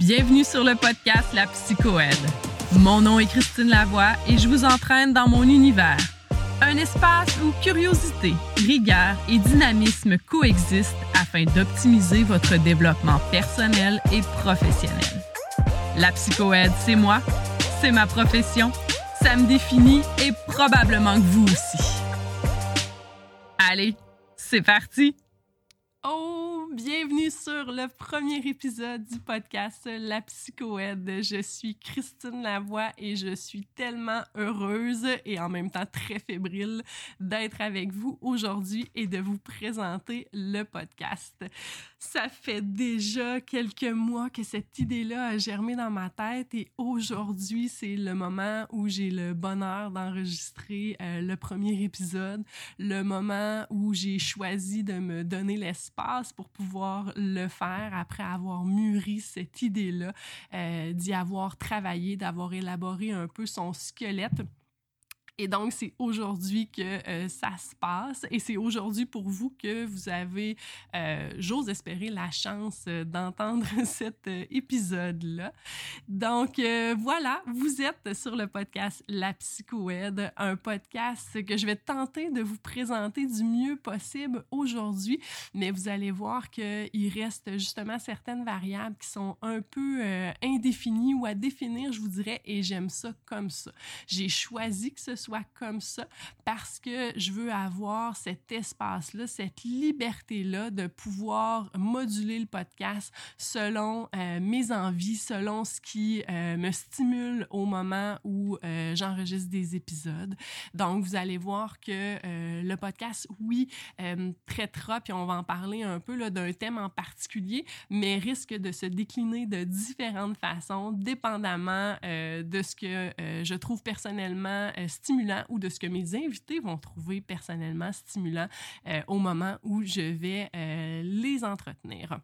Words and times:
Bienvenue 0.00 0.44
sur 0.44 0.64
le 0.64 0.76
podcast 0.76 1.28
La 1.34 1.46
Psychoède. 1.46 2.14
Mon 2.78 3.02
nom 3.02 3.18
est 3.18 3.26
Christine 3.26 3.68
Lavoie 3.68 4.12
et 4.26 4.38
je 4.38 4.48
vous 4.48 4.64
entraîne 4.64 5.12
dans 5.12 5.28
mon 5.28 5.42
univers. 5.42 5.98
Un 6.62 6.78
espace 6.78 7.36
où 7.44 7.52
curiosité, 7.62 8.32
rigueur 8.56 9.14
et 9.28 9.38
dynamisme 9.38 10.16
coexistent 10.16 10.96
afin 11.12 11.44
d'optimiser 11.44 12.22
votre 12.22 12.56
développement 12.62 13.20
personnel 13.30 14.00
et 14.10 14.22
professionnel. 14.40 15.22
La 15.98 16.12
psychoède, 16.12 16.72
c'est 16.80 16.96
moi, 16.96 17.20
c'est 17.82 17.92
ma 17.92 18.06
profession, 18.06 18.72
ça 19.22 19.36
me 19.36 19.46
définit 19.46 20.00
et 20.24 20.32
probablement 20.46 21.16
que 21.16 21.26
vous 21.26 21.44
aussi. 21.44 22.00
Allez, 23.70 23.94
c'est 24.34 24.62
parti! 24.62 25.14
Oh, 26.02 26.49
bienvenue 26.72 27.30
sur 27.30 27.72
le 27.72 27.88
premier 27.88 28.36
épisode 28.46 29.04
du 29.04 29.18
podcast 29.18 29.88
La 29.90 30.20
Psychoède. 30.20 31.20
Je 31.20 31.42
suis 31.42 31.76
Christine 31.76 32.42
Lavoie 32.42 32.90
et 32.96 33.16
je 33.16 33.34
suis 33.34 33.66
tellement 33.74 34.22
heureuse 34.36 35.04
et 35.24 35.40
en 35.40 35.48
même 35.48 35.70
temps 35.70 35.86
très 35.90 36.20
fébrile 36.20 36.82
d'être 37.18 37.60
avec 37.60 37.90
vous 37.92 38.18
aujourd'hui 38.20 38.88
et 38.94 39.08
de 39.08 39.18
vous 39.18 39.38
présenter 39.38 40.28
le 40.32 40.62
podcast. 40.62 41.44
Ça 42.02 42.30
fait 42.30 42.62
déjà 42.62 43.42
quelques 43.42 43.84
mois 43.84 44.30
que 44.30 44.42
cette 44.42 44.78
idée-là 44.78 45.28
a 45.28 45.38
germé 45.38 45.76
dans 45.76 45.90
ma 45.90 46.08
tête 46.08 46.54
et 46.54 46.68
aujourd'hui, 46.78 47.68
c'est 47.68 47.94
le 47.94 48.14
moment 48.14 48.64
où 48.70 48.88
j'ai 48.88 49.10
le 49.10 49.34
bonheur 49.34 49.90
d'enregistrer 49.90 50.96
euh, 51.02 51.20
le 51.20 51.36
premier 51.36 51.84
épisode, 51.84 52.42
le 52.78 53.02
moment 53.02 53.66
où 53.68 53.92
j'ai 53.92 54.18
choisi 54.18 54.82
de 54.82 54.94
me 54.94 55.24
donner 55.24 55.58
l'espace 55.58 56.32
pour 56.32 56.48
pouvoir 56.48 57.12
le 57.16 57.48
faire 57.48 57.90
après 57.92 58.24
avoir 58.24 58.64
mûri 58.64 59.20
cette 59.20 59.60
idée-là, 59.60 60.14
euh, 60.54 60.94
d'y 60.94 61.12
avoir 61.12 61.58
travaillé, 61.58 62.16
d'avoir 62.16 62.54
élaboré 62.54 63.12
un 63.12 63.28
peu 63.28 63.44
son 63.44 63.74
squelette. 63.74 64.40
Et 65.40 65.48
donc, 65.48 65.72
c'est 65.72 65.94
aujourd'hui 65.98 66.68
que 66.68 66.82
euh, 67.08 67.26
ça 67.28 67.56
se 67.56 67.74
passe 67.74 68.26
et 68.30 68.38
c'est 68.38 68.58
aujourd'hui 68.58 69.06
pour 69.06 69.26
vous 69.26 69.48
que 69.58 69.86
vous 69.86 70.10
avez, 70.10 70.54
euh, 70.94 71.32
j'ose 71.38 71.70
espérer, 71.70 72.10
la 72.10 72.30
chance 72.30 72.84
euh, 72.86 73.04
d'entendre 73.04 73.64
cet 73.86 74.26
épisode-là. 74.26 75.54
Donc, 76.06 76.60
voilà, 76.98 77.42
vous 77.46 77.80
êtes 77.80 78.12
sur 78.14 78.36
le 78.36 78.48
podcast 78.48 79.02
La 79.08 79.32
Psychoède, 79.32 80.30
un 80.36 80.56
podcast 80.56 81.42
que 81.42 81.56
je 81.56 81.64
vais 81.64 81.76
tenter 81.76 82.30
de 82.30 82.42
vous 82.42 82.58
présenter 82.58 83.26
du 83.26 83.42
mieux 83.42 83.76
possible 83.76 84.44
aujourd'hui, 84.50 85.20
mais 85.54 85.70
vous 85.70 85.88
allez 85.88 86.10
voir 86.10 86.50
qu'il 86.50 87.12
reste 87.14 87.52
justement 87.52 87.98
certaines 87.98 88.44
variables 88.44 88.96
qui 89.00 89.08
sont 89.08 89.38
un 89.40 89.62
peu 89.62 90.02
indéfinies 90.42 91.14
ou 91.14 91.24
à 91.24 91.32
définir, 91.32 91.94
je 91.94 92.00
vous 92.00 92.08
dirais, 92.08 92.42
et 92.44 92.62
j'aime 92.62 92.90
ça 92.90 93.14
comme 93.24 93.48
ça. 93.48 93.72
J'ai 94.06 94.28
choisi 94.28 94.92
que 94.92 95.00
ce 95.00 95.16
soit 95.16 95.29
comme 95.54 95.80
ça 95.80 96.06
parce 96.44 96.80
que 96.80 97.12
je 97.16 97.32
veux 97.32 97.52
avoir 97.52 98.16
cet 98.16 98.50
espace-là, 98.50 99.26
cette 99.26 99.62
liberté-là 99.62 100.70
de 100.70 100.86
pouvoir 100.88 101.70
moduler 101.78 102.38
le 102.38 102.46
podcast 102.46 103.12
selon 103.38 104.08
euh, 104.16 104.40
mes 104.40 104.72
envies, 104.72 105.16
selon 105.16 105.64
ce 105.64 105.80
qui 105.80 106.24
euh, 106.28 106.56
me 106.56 106.72
stimule 106.72 107.46
au 107.50 107.66
moment 107.66 108.18
où 108.24 108.58
euh, 108.64 108.94
j'enregistre 108.96 109.50
des 109.50 109.76
épisodes. 109.76 110.34
Donc, 110.74 111.04
vous 111.04 111.16
allez 111.16 111.38
voir 111.38 111.78
que 111.80 112.18
le 112.62 112.74
podcast, 112.76 113.28
oui, 113.40 113.68
traitera, 114.46 115.00
puis 115.00 115.12
on 115.12 115.26
va 115.26 115.34
en 115.34 115.44
parler 115.44 115.82
un 115.82 116.00
peu 116.00 116.30
d'un 116.30 116.52
thème 116.52 116.78
en 116.78 116.88
particulier, 116.88 117.64
mais 117.88 118.18
risque 118.18 118.54
de 118.54 118.72
se 118.72 118.86
décliner 118.86 119.46
de 119.46 119.64
différentes 119.64 120.36
façons, 120.36 120.92
dépendamment 120.92 121.96
de 122.02 122.62
ce 122.62 122.74
que 122.74 123.12
je 123.44 123.54
trouve 123.54 123.82
personnellement 123.82 124.70
stimulant 124.88 125.19
ou 125.48 125.58
de 125.58 125.68
ce 125.68 125.78
que 125.78 125.86
mes 125.86 126.14
invités 126.14 126.60
vont 126.60 126.78
trouver 126.78 127.20
personnellement 127.20 127.92
stimulant 127.92 128.48
euh, 128.86 129.02
au 129.06 129.18
moment 129.18 129.56
où 129.62 129.82
je 129.82 130.00
vais 130.00 130.50
euh, 130.54 131.02
les 131.02 131.44
entretenir. 131.44 132.20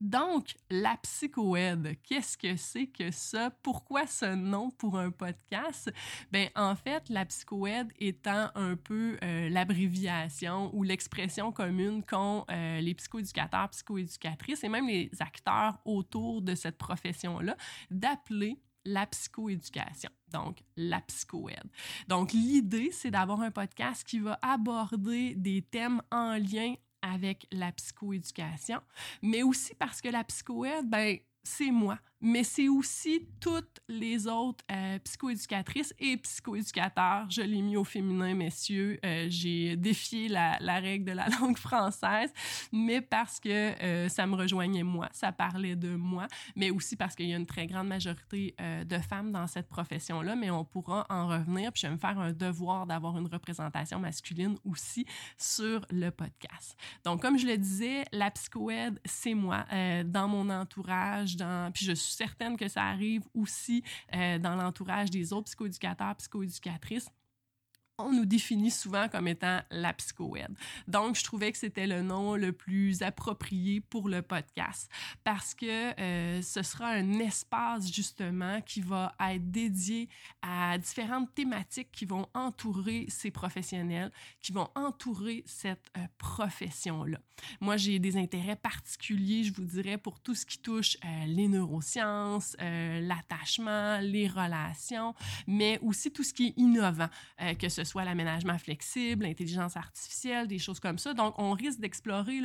Donc, 0.00 0.54
la 0.70 0.96
psychoède, 0.98 1.96
qu'est-ce 2.04 2.38
que 2.38 2.54
c'est 2.54 2.86
que 2.86 3.10
ça? 3.10 3.50
Pourquoi 3.62 4.06
ce 4.06 4.32
nom 4.36 4.70
pour 4.70 4.96
un 4.96 5.10
podcast? 5.10 5.92
Ben, 6.30 6.48
en 6.54 6.76
fait, 6.76 7.08
la 7.08 7.26
psychoède 7.26 7.92
étant 7.98 8.48
un 8.54 8.76
peu 8.76 9.18
euh, 9.24 9.48
l'abréviation 9.48 10.70
ou 10.72 10.84
l'expression 10.84 11.50
commune 11.50 12.04
qu'ont 12.04 12.44
les 12.48 12.94
psychoéducateurs, 12.94 13.70
psychoéducatrices 13.70 14.62
et 14.62 14.68
même 14.68 14.86
les 14.86 15.10
acteurs 15.18 15.80
autour 15.84 16.42
de 16.42 16.54
cette 16.54 16.78
profession-là, 16.78 17.56
d'appeler 17.90 18.60
la 18.84 19.04
psychoéducation, 19.06 20.10
donc 20.32 20.58
la 20.76 21.00
psychoède. 21.02 21.68
Donc 22.08 22.32
l'idée, 22.32 22.90
c'est 22.92 23.10
d'avoir 23.10 23.40
un 23.40 23.50
podcast 23.50 24.04
qui 24.04 24.20
va 24.20 24.38
aborder 24.42 25.34
des 25.34 25.62
thèmes 25.62 26.02
en 26.10 26.34
lien 26.34 26.74
avec 27.02 27.46
la 27.52 27.72
psychoéducation, 27.72 28.80
mais 29.22 29.42
aussi 29.42 29.74
parce 29.74 30.00
que 30.00 30.08
la 30.08 30.24
psychoède, 30.24 30.88
ben, 30.88 31.18
c'est 31.42 31.70
moi 31.70 31.98
mais 32.20 32.42
c'est 32.42 32.68
aussi 32.68 33.28
toutes 33.40 33.80
les 33.88 34.26
autres 34.26 34.64
euh, 34.72 34.98
psychoéducatrices 34.98 35.94
et 35.98 36.16
psychoéducateurs. 36.16 37.30
Je 37.30 37.42
l'ai 37.42 37.62
mis 37.62 37.76
au 37.76 37.84
féminin, 37.84 38.34
messieurs. 38.34 38.98
Euh, 39.04 39.26
j'ai 39.28 39.76
défié 39.76 40.28
la, 40.28 40.58
la, 40.60 40.80
règle 40.80 41.04
de 41.04 41.12
la 41.12 41.28
langue 41.40 41.56
française, 41.56 42.32
mais 42.72 43.00
parce 43.00 43.38
que 43.38 43.48
euh, 43.48 44.08
ça 44.08 44.26
me 44.26 44.34
rejoignait 44.34 44.82
moi, 44.82 45.08
ça 45.12 45.32
parlait 45.32 45.76
de 45.76 45.94
moi, 45.94 46.26
mais 46.56 46.70
aussi 46.70 46.96
parce 46.96 47.14
qu'il 47.14 47.28
y 47.28 47.34
a 47.34 47.36
une 47.36 47.46
très 47.46 47.66
grande 47.66 47.88
majorité 47.88 48.54
euh, 48.60 48.84
de 48.84 48.98
femmes 48.98 49.32
dans 49.32 49.46
cette 49.46 49.68
profession-là, 49.68 50.34
mais 50.34 50.50
on 50.50 50.64
pourra 50.64 51.06
en 51.08 51.28
revenir. 51.28 51.72
Puis 51.72 51.82
je 51.82 51.86
vais 51.86 51.92
me 51.92 51.98
faire 51.98 52.18
un 52.18 52.32
devoir 52.32 52.86
d'avoir 52.86 53.16
une 53.16 53.26
représentation 53.26 53.98
masculine 54.00 54.56
aussi 54.64 55.06
sur 55.36 55.86
le 55.90 56.10
podcast. 56.10 56.76
Donc, 57.04 57.22
comme 57.22 57.38
je 57.38 57.46
le 57.46 57.56
disais, 57.56 58.04
la 58.12 58.30
psychoède, 58.30 59.00
c'est 59.04 59.34
moi. 59.34 59.66
Dans 60.04 60.28
mon 60.28 60.50
entourage, 60.50 61.36
dans... 61.36 61.72
puis 61.72 61.84
je 61.84 61.92
suis 61.92 62.07
certaine 62.12 62.56
que 62.56 62.68
ça 62.68 62.84
arrive 62.84 63.22
aussi 63.34 63.82
euh, 64.14 64.38
dans 64.38 64.54
l'entourage 64.54 65.10
des 65.10 65.32
autres 65.32 65.46
psychoéducateurs, 65.46 66.16
psychoéducatrices 66.16 67.08
on 67.98 68.12
nous 68.12 68.24
définit 68.24 68.70
souvent 68.70 69.08
comme 69.08 69.26
étant 69.26 69.60
la 69.70 69.92
psychoède. 69.92 70.54
Donc, 70.86 71.16
je 71.16 71.24
trouvais 71.24 71.50
que 71.50 71.58
c'était 71.58 71.86
le 71.86 72.02
nom 72.02 72.36
le 72.36 72.52
plus 72.52 73.02
approprié 73.02 73.80
pour 73.80 74.08
le 74.08 74.22
podcast 74.22 74.88
parce 75.24 75.54
que 75.54 76.00
euh, 76.00 76.40
ce 76.42 76.62
sera 76.62 76.88
un 76.88 77.18
espace 77.18 77.92
justement 77.92 78.60
qui 78.62 78.80
va 78.80 79.14
être 79.20 79.50
dédié 79.50 80.08
à 80.42 80.78
différentes 80.78 81.34
thématiques 81.34 81.90
qui 81.90 82.04
vont 82.04 82.26
entourer 82.34 83.06
ces 83.08 83.30
professionnels, 83.30 84.12
qui 84.40 84.52
vont 84.52 84.68
entourer 84.76 85.42
cette 85.46 85.90
euh, 85.96 86.06
profession-là. 86.18 87.18
Moi, 87.60 87.76
j'ai 87.76 87.98
des 87.98 88.16
intérêts 88.16 88.56
particuliers, 88.56 89.44
je 89.44 89.52
vous 89.52 89.64
dirais, 89.64 89.98
pour 89.98 90.20
tout 90.20 90.34
ce 90.34 90.46
qui 90.46 90.58
touche 90.58 90.96
euh, 91.04 91.26
les 91.26 91.48
neurosciences, 91.48 92.56
l'attachement, 92.58 93.98
les 94.00 94.28
relations, 94.28 95.14
mais 95.46 95.78
aussi 95.82 96.12
tout 96.12 96.22
ce 96.22 96.32
qui 96.32 96.48
est 96.48 96.54
innovant, 96.56 97.08
que 97.58 97.68
ce 97.68 97.84
soit 97.88 98.04
l'aménagement 98.04 98.58
flexible, 98.58 99.24
l'intelligence 99.24 99.76
artificielle, 99.76 100.46
des 100.46 100.58
choses 100.58 100.78
comme 100.78 100.98
ça. 100.98 101.14
Donc, 101.14 101.34
on 101.38 101.52
risque 101.52 101.80
d'explorer 101.80 102.40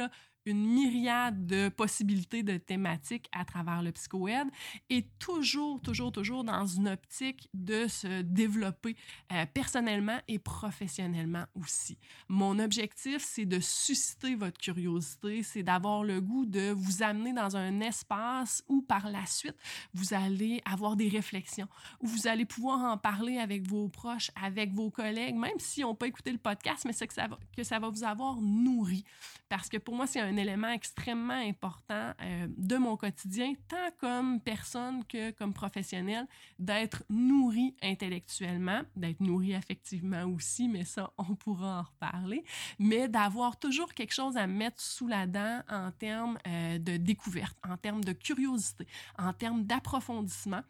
une 0.45 0.65
myriade 0.65 1.45
de 1.45 1.69
possibilités 1.69 2.43
de 2.43 2.57
thématiques 2.57 3.29
à 3.31 3.45
travers 3.45 3.81
le 3.81 3.91
psychoède 3.91 4.47
et 4.89 5.07
toujours, 5.19 5.81
toujours, 5.81 6.11
toujours 6.11 6.43
dans 6.43 6.65
une 6.65 6.87
optique 6.87 7.49
de 7.53 7.87
se 7.87 8.21
développer 8.21 8.95
euh, 9.31 9.45
personnellement 9.53 10.19
et 10.27 10.39
professionnellement 10.39 11.45
aussi. 11.55 11.97
Mon 12.27 12.59
objectif, 12.59 13.23
c'est 13.23 13.45
de 13.45 13.59
susciter 13.59 14.35
votre 14.35 14.59
curiosité, 14.59 15.43
c'est 15.43 15.63
d'avoir 15.63 16.03
le 16.03 16.21
goût 16.21 16.45
de 16.45 16.71
vous 16.71 17.03
amener 17.03 17.33
dans 17.33 17.55
un 17.55 17.79
espace 17.79 18.63
où 18.67 18.81
par 18.81 19.09
la 19.09 19.25
suite, 19.25 19.55
vous 19.93 20.13
allez 20.13 20.61
avoir 20.65 20.95
des 20.95 21.09
réflexions, 21.09 21.67
où 22.01 22.07
vous 22.07 22.27
allez 22.27 22.45
pouvoir 22.45 22.79
en 22.81 22.97
parler 22.97 23.37
avec 23.37 23.67
vos 23.67 23.87
proches, 23.87 24.31
avec 24.41 24.71
vos 24.73 24.89
collègues, 24.89 25.35
même 25.35 25.59
si 25.59 25.83
on 25.83 25.95
peut 25.95 26.07
écouter 26.07 26.31
le 26.31 26.37
podcast, 26.37 26.83
mais 26.85 26.93
c'est 26.93 27.07
que 27.07 27.13
ça 27.13 27.27
va, 27.27 27.39
que 27.55 27.63
ça 27.63 27.79
va 27.79 27.89
vous 27.89 28.03
avoir 28.03 28.41
nourri. 28.41 29.03
Parce 29.49 29.69
que 29.69 29.77
pour 29.77 29.95
moi, 29.95 30.07
c'est 30.07 30.19
un 30.19 30.32
un 30.33 30.37
élément 30.37 30.69
extrêmement 30.69 31.33
important 31.33 32.13
euh, 32.21 32.47
de 32.49 32.77
mon 32.77 32.97
quotidien, 32.97 33.53
tant 33.67 33.91
comme 33.99 34.39
personne 34.39 35.05
que 35.05 35.31
comme 35.31 35.53
professionnel, 35.53 36.27
d'être 36.57 37.03
nourri 37.09 37.75
intellectuellement, 37.83 38.81
d'être 38.95 39.19
nourri 39.19 39.53
affectivement 39.53 40.23
aussi, 40.25 40.67
mais 40.67 40.85
ça, 40.85 41.11
on 41.17 41.35
pourra 41.35 41.79
en 41.79 41.83
reparler, 41.83 42.43
mais 42.79 43.07
d'avoir 43.07 43.59
toujours 43.59 43.93
quelque 43.93 44.13
chose 44.13 44.35
à 44.37 44.47
mettre 44.47 44.81
sous 44.81 45.07
la 45.07 45.27
dent 45.27 45.61
en 45.69 45.91
termes 45.91 46.37
euh, 46.47 46.79
de 46.79 46.97
découverte, 46.97 47.57
en 47.67 47.77
termes 47.77 48.03
de 48.03 48.13
curiosité, 48.13 48.87
en 49.17 49.33
termes 49.33 49.63
d'approfondissement 49.63 50.63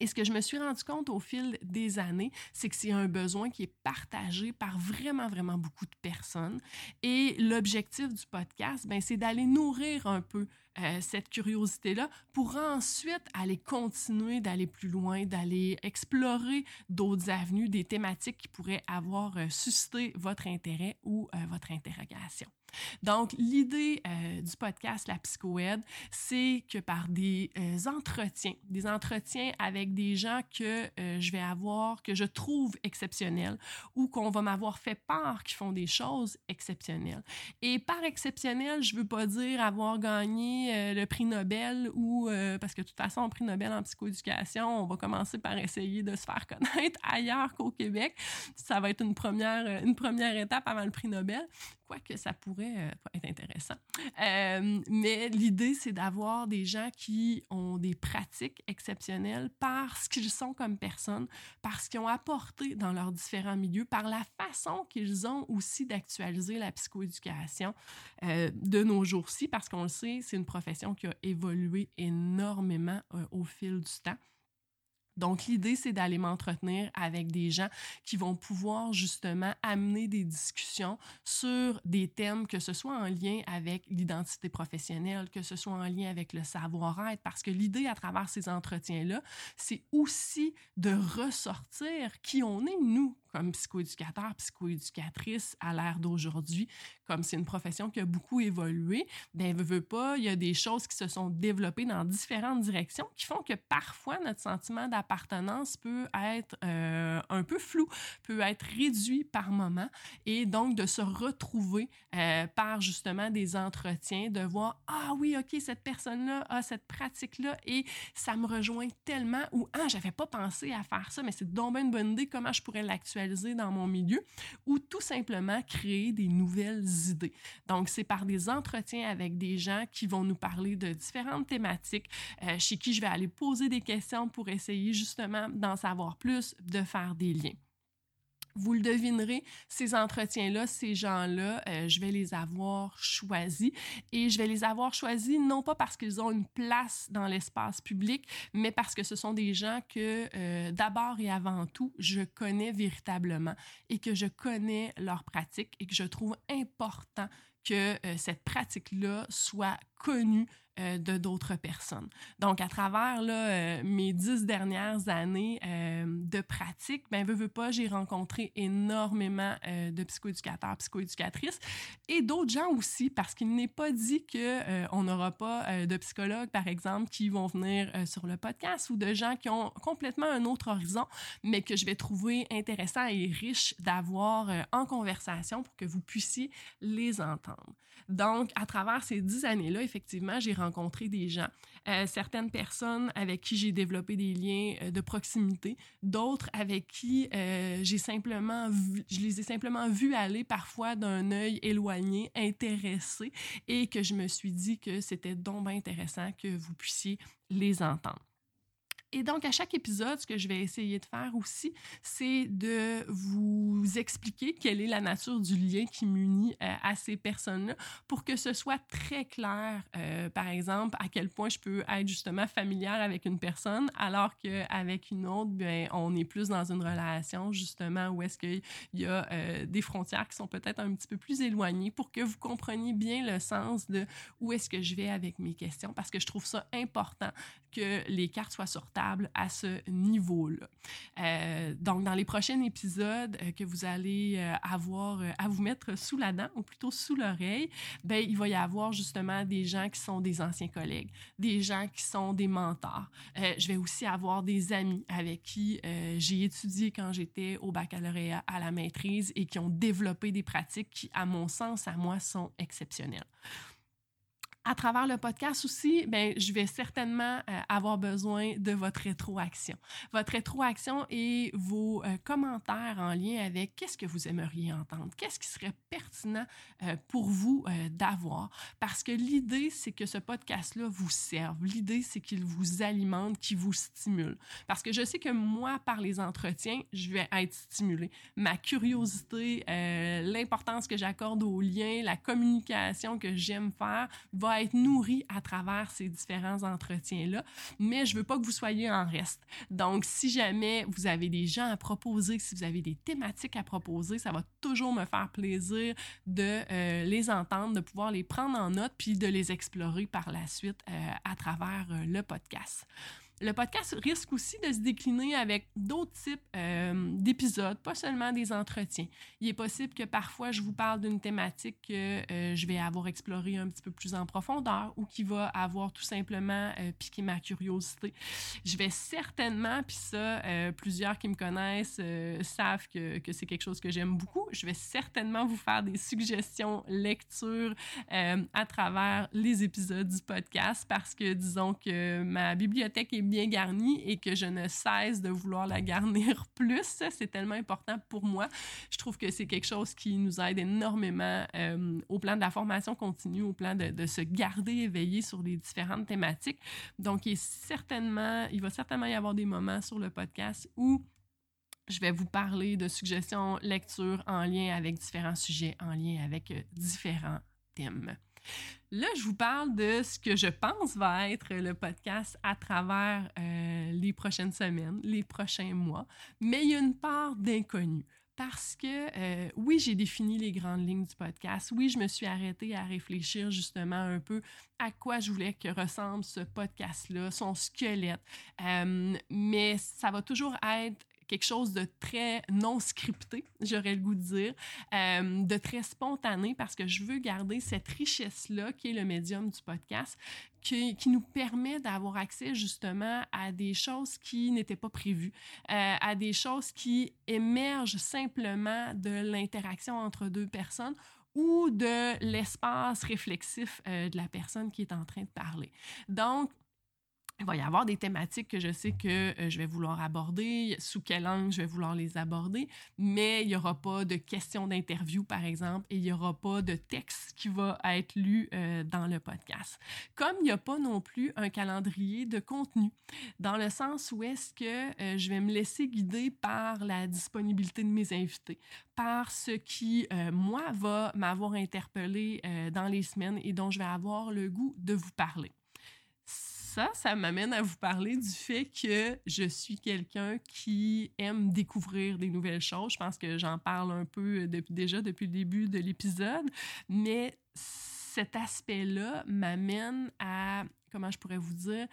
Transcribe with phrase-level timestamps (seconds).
[0.00, 2.92] Et ce que je me suis rendu compte au fil des années, c'est que c'est
[2.92, 6.60] un besoin qui est partagé par vraiment, vraiment beaucoup de personnes.
[7.02, 10.46] Et l'objectif du podcast, ben, c'est d'aller nourrir un peu
[10.80, 17.84] euh, cette curiosité-là pour ensuite aller continuer d'aller plus loin, d'aller explorer d'autres avenues, des
[17.84, 22.48] thématiques qui pourraient avoir euh, suscité votre intérêt ou euh, votre interrogation.
[23.02, 29.52] Donc, l'idée euh, du podcast La Psychoède, c'est que par des euh, entretiens, des entretiens
[29.58, 33.58] avec des gens que euh, je vais avoir, que je trouve exceptionnels
[33.94, 37.22] ou qu'on va m'avoir fait part qui font des choses exceptionnelles.
[37.62, 42.28] Et par exceptionnel, je veux pas dire avoir gagné le prix Nobel ou,
[42.60, 46.14] parce que de toute façon, prix Nobel en psychoéducation, on va commencer par essayer de
[46.16, 48.16] se faire connaître ailleurs qu'au Québec.
[48.56, 51.46] Ça va être une première, une première étape avant le prix Nobel
[52.04, 53.74] que ça pourrait euh, être intéressant.
[54.20, 60.54] Euh, mais l'idée, c'est d'avoir des gens qui ont des pratiques exceptionnelles parce qu'ils sont
[60.54, 61.26] comme personnes,
[61.62, 66.58] parce qu'ils ont apporté dans leurs différents milieux, par la façon qu'ils ont aussi d'actualiser
[66.58, 67.74] la psychoéducation
[68.24, 73.00] euh, de nos jours-ci, parce qu'on le sait, c'est une profession qui a évolué énormément
[73.30, 74.16] au fil du temps.
[75.18, 77.68] Donc, l'idée, c'est d'aller m'entretenir avec des gens
[78.04, 83.40] qui vont pouvoir justement amener des discussions sur des thèmes, que ce soit en lien
[83.46, 87.94] avec l'identité professionnelle, que ce soit en lien avec le savoir-être, parce que l'idée à
[87.94, 89.22] travers ces entretiens-là,
[89.56, 96.68] c'est aussi de ressortir qui on est, nous, comme psychoéducateur, psychoéducatrice à l'ère d'aujourd'hui,
[97.04, 100.54] comme c'est une profession qui a beaucoup évolué, ben veut, pas, il y a des
[100.54, 105.76] choses qui se sont développées dans différentes directions qui font que parfois notre sentiment d'appartenance
[105.76, 107.88] peut être euh, un peu flou,
[108.22, 109.88] peut être réduit par moment
[110.26, 115.60] et donc de se retrouver euh, par justement des entretiens, de voir ah oui ok
[115.60, 117.84] cette personne-là a cette pratique-là et
[118.14, 121.76] ça me rejoint tellement ou ah j'avais pas pensé à faire ça mais c'est donc
[121.76, 123.17] une bonne idée comment je pourrais l'actualiser
[123.54, 124.20] dans mon milieu
[124.66, 127.32] ou tout simplement créer des nouvelles idées.
[127.66, 132.08] Donc, c'est par des entretiens avec des gens qui vont nous parler de différentes thématiques,
[132.42, 136.54] euh, chez qui je vais aller poser des questions pour essayer justement d'en savoir plus,
[136.60, 137.67] de faire des liens.
[138.58, 143.70] Vous le devinerez, ces entretiens-là, ces gens-là, euh, je vais les avoir choisis.
[144.12, 147.80] Et je vais les avoir choisis non pas parce qu'ils ont une place dans l'espace
[147.80, 152.22] public, mais parce que ce sont des gens que euh, d'abord et avant tout, je
[152.22, 153.54] connais véritablement
[153.88, 157.28] et que je connais leurs pratiques et que je trouve important
[157.64, 160.46] que euh, cette pratique-là soit connue
[160.78, 162.08] euh, de d'autres personnes.
[162.38, 167.48] Donc, à travers là, euh, mes dix dernières années euh, de pratique, ben, veux, veux
[167.48, 171.58] pas, j'ai rencontré énormément de psychoéducateurs, psychoéducatrices
[172.08, 176.66] et d'autres gens aussi, parce qu'il n'est pas dit qu'on n'aura pas de psychologues, par
[176.66, 180.68] exemple, qui vont venir sur le podcast ou de gens qui ont complètement un autre
[180.68, 181.06] horizon,
[181.42, 186.50] mais que je vais trouver intéressant et riche d'avoir en conversation pour que vous puissiez
[186.80, 187.74] les entendre.
[188.08, 191.48] Donc, à travers ces dix années-là, effectivement, j'ai rencontré des gens,
[191.88, 197.28] euh, certaines personnes avec qui j'ai développé des liens euh, de proximité, d'autres avec qui
[197.34, 198.70] euh, j'ai simplement
[199.10, 203.32] je les ai simplement vus aller parfois d'un œil éloigné, intéressé,
[203.66, 207.18] et que je me suis dit que c'était donc intéressant que vous puissiez
[207.50, 208.27] les entendre.
[209.12, 211.72] Et donc, à chaque épisode, ce que je vais essayer de faire aussi,
[212.02, 217.16] c'est de vous expliquer quelle est la nature du lien qui m'unit euh, à ces
[217.16, 217.74] personnes-là
[218.06, 222.06] pour que ce soit très clair, euh, par exemple, à quel point je peux être
[222.06, 226.82] justement familière avec une personne, alors qu'avec une autre, bien, on est plus dans une
[226.82, 231.08] relation justement où est-ce qu'il y a euh, des frontières qui sont peut-être un petit
[231.08, 234.06] peu plus éloignées pour que vous compreniez bien le sens de
[234.40, 237.30] où est-ce que je vais avec mes questions, parce que je trouve ça important
[237.72, 238.86] que les cartes soient sur
[239.34, 240.68] à ce niveau-là.
[241.20, 245.96] Euh, donc, dans les prochains épisodes euh, que vous allez euh, avoir à vous mettre
[245.96, 247.70] sous la dent, ou plutôt sous l'oreille,
[248.04, 251.86] ben, il va y avoir justement des gens qui sont des anciens collègues, des gens
[251.88, 253.06] qui sont des mentors.
[253.36, 255.80] je vais aussi avoir des amis avec qui
[256.16, 260.90] j'ai étudié quand j'étais au baccalauréat à la maîtrise et qui ont développé des pratiques
[260.90, 263.24] qui, à mon sens, à moi, sont exceptionnelles
[264.68, 269.76] à travers le podcast aussi, ben, je vais certainement euh, avoir besoin de votre rétroaction.
[270.12, 275.38] Votre rétroaction et vos euh, commentaires en lien avec qu'est-ce que vous aimeriez entendre, qu'est-ce
[275.38, 276.44] qui serait pertinent
[276.82, 278.50] euh, pour vous d'avoir?
[278.78, 281.64] Parce que l'idée, c'est que ce podcast-là vous serve.
[281.64, 284.36] L'idée, c'est qu'il vous alimente, qu'il vous stimule.
[284.66, 288.10] Parce que je sais que moi, par les entretiens, je vais être stimulée.
[288.36, 295.24] Ma curiosité, l'importance que j'accorde aux liens, la communication que j'aime faire va être nourri
[295.28, 297.44] à travers ces différents entretiens-là,
[297.78, 299.46] mais je veux pas que vous soyez en reste.
[299.70, 303.62] Donc, si jamais vous avez des gens à proposer, si vous avez des thématiques à
[303.62, 305.94] proposer, ça va toujours me faire plaisir
[306.26, 310.30] de euh, les entendre, de pouvoir les prendre en note, puis de les explorer par
[310.30, 312.86] la suite euh, à travers euh, le podcast
[313.40, 318.52] le podcast risque aussi de se décliner avec d'autres types euh, d'épisodes, pas seulement des
[318.52, 319.06] entretiens.
[319.40, 323.06] Il est possible que parfois je vous parle d'une thématique que euh, je vais avoir
[323.06, 327.22] explorée un petit peu plus en profondeur ou qui va avoir tout simplement euh, piqué
[327.22, 328.12] ma curiosité.
[328.64, 330.42] Je vais certainement, puis ça,
[330.76, 332.00] plusieurs qui me connaissent
[332.42, 335.96] savent que, que c'est quelque chose que j'aime beaucoup, je vais certainement vous faire des
[335.96, 337.74] suggestions lecture
[338.10, 344.02] à travers les épisodes du podcast parce que disons que ma bibliothèque est bien garnie
[344.04, 347.02] et que je ne cesse de vouloir la garnir plus.
[347.10, 348.48] C'est tellement important pour moi.
[348.90, 352.50] Je trouve que c'est quelque chose qui nous aide énormément euh, au plan de la
[352.50, 356.58] formation continue, au plan de, se garder éveillé sur les différentes thématiques.
[356.98, 361.02] Donc, il, va certainement y avoir des moments sur le podcast où
[361.88, 366.50] je vais vous parler de suggestions lecture en lien avec différents sujets, en lien avec
[366.50, 367.40] euh, différents
[367.74, 368.16] thèmes.
[368.90, 373.30] Là, je vous parle de ce que je pense va être le podcast à travers
[373.38, 376.06] euh, les prochaines semaines, les prochains mois,
[376.40, 378.06] mais il y a une part d'inconnu.
[378.34, 381.70] Parce que euh, oui, j'ai défini les grandes lignes du podcast.
[381.76, 384.40] Oui, je me suis arrêtée à réfléchir justement un peu
[384.78, 388.22] à quoi je voulais que ressemble ce podcast-là, son squelette.
[388.64, 394.14] Euh, mais ça va toujours être quelque chose de très non scripté, j'aurais le goût
[394.14, 394.54] de dire,
[394.92, 399.50] euh, de très spontané parce que je veux garder cette richesse-là qui est le médium
[399.50, 400.18] du podcast,
[400.60, 405.32] qui, qui nous permet d'avoir accès justement à des choses qui n'étaient pas prévues,
[405.70, 410.94] euh, à des choses qui émergent simplement de l'interaction entre deux personnes
[411.34, 415.70] ou de l'espace réflexif euh, de la personne qui est en train de parler.
[416.08, 416.50] Donc,
[417.40, 419.08] il va y avoir des thématiques que je sais que
[419.40, 422.68] euh, je vais vouloir aborder, sous quel angle je vais vouloir les aborder,
[422.98, 426.62] mais il n'y aura pas de questions d'interview, par exemple, et il n'y aura pas
[426.62, 429.78] de texte qui va être lu euh, dans le podcast.
[430.16, 432.90] Comme il n'y a pas non plus un calendrier de contenu,
[433.38, 437.84] dans le sens où est-ce que euh, je vais me laisser guider par la disponibilité
[437.84, 438.58] de mes invités,
[438.96, 442.42] par ce qui, moi, va m'avoir interpellé
[442.72, 445.52] dans les semaines et dont je vais avoir le goût de vous parler
[446.78, 452.18] ça, ça m'amène à vous parler du fait que je suis quelqu'un qui aime découvrir
[452.18, 452.92] des nouvelles choses.
[452.92, 456.48] Je pense que j'en parle un peu depuis, déjà depuis le début de l'épisode,
[456.88, 461.88] mais cet aspect-là m'amène à, comment je pourrais vous dire,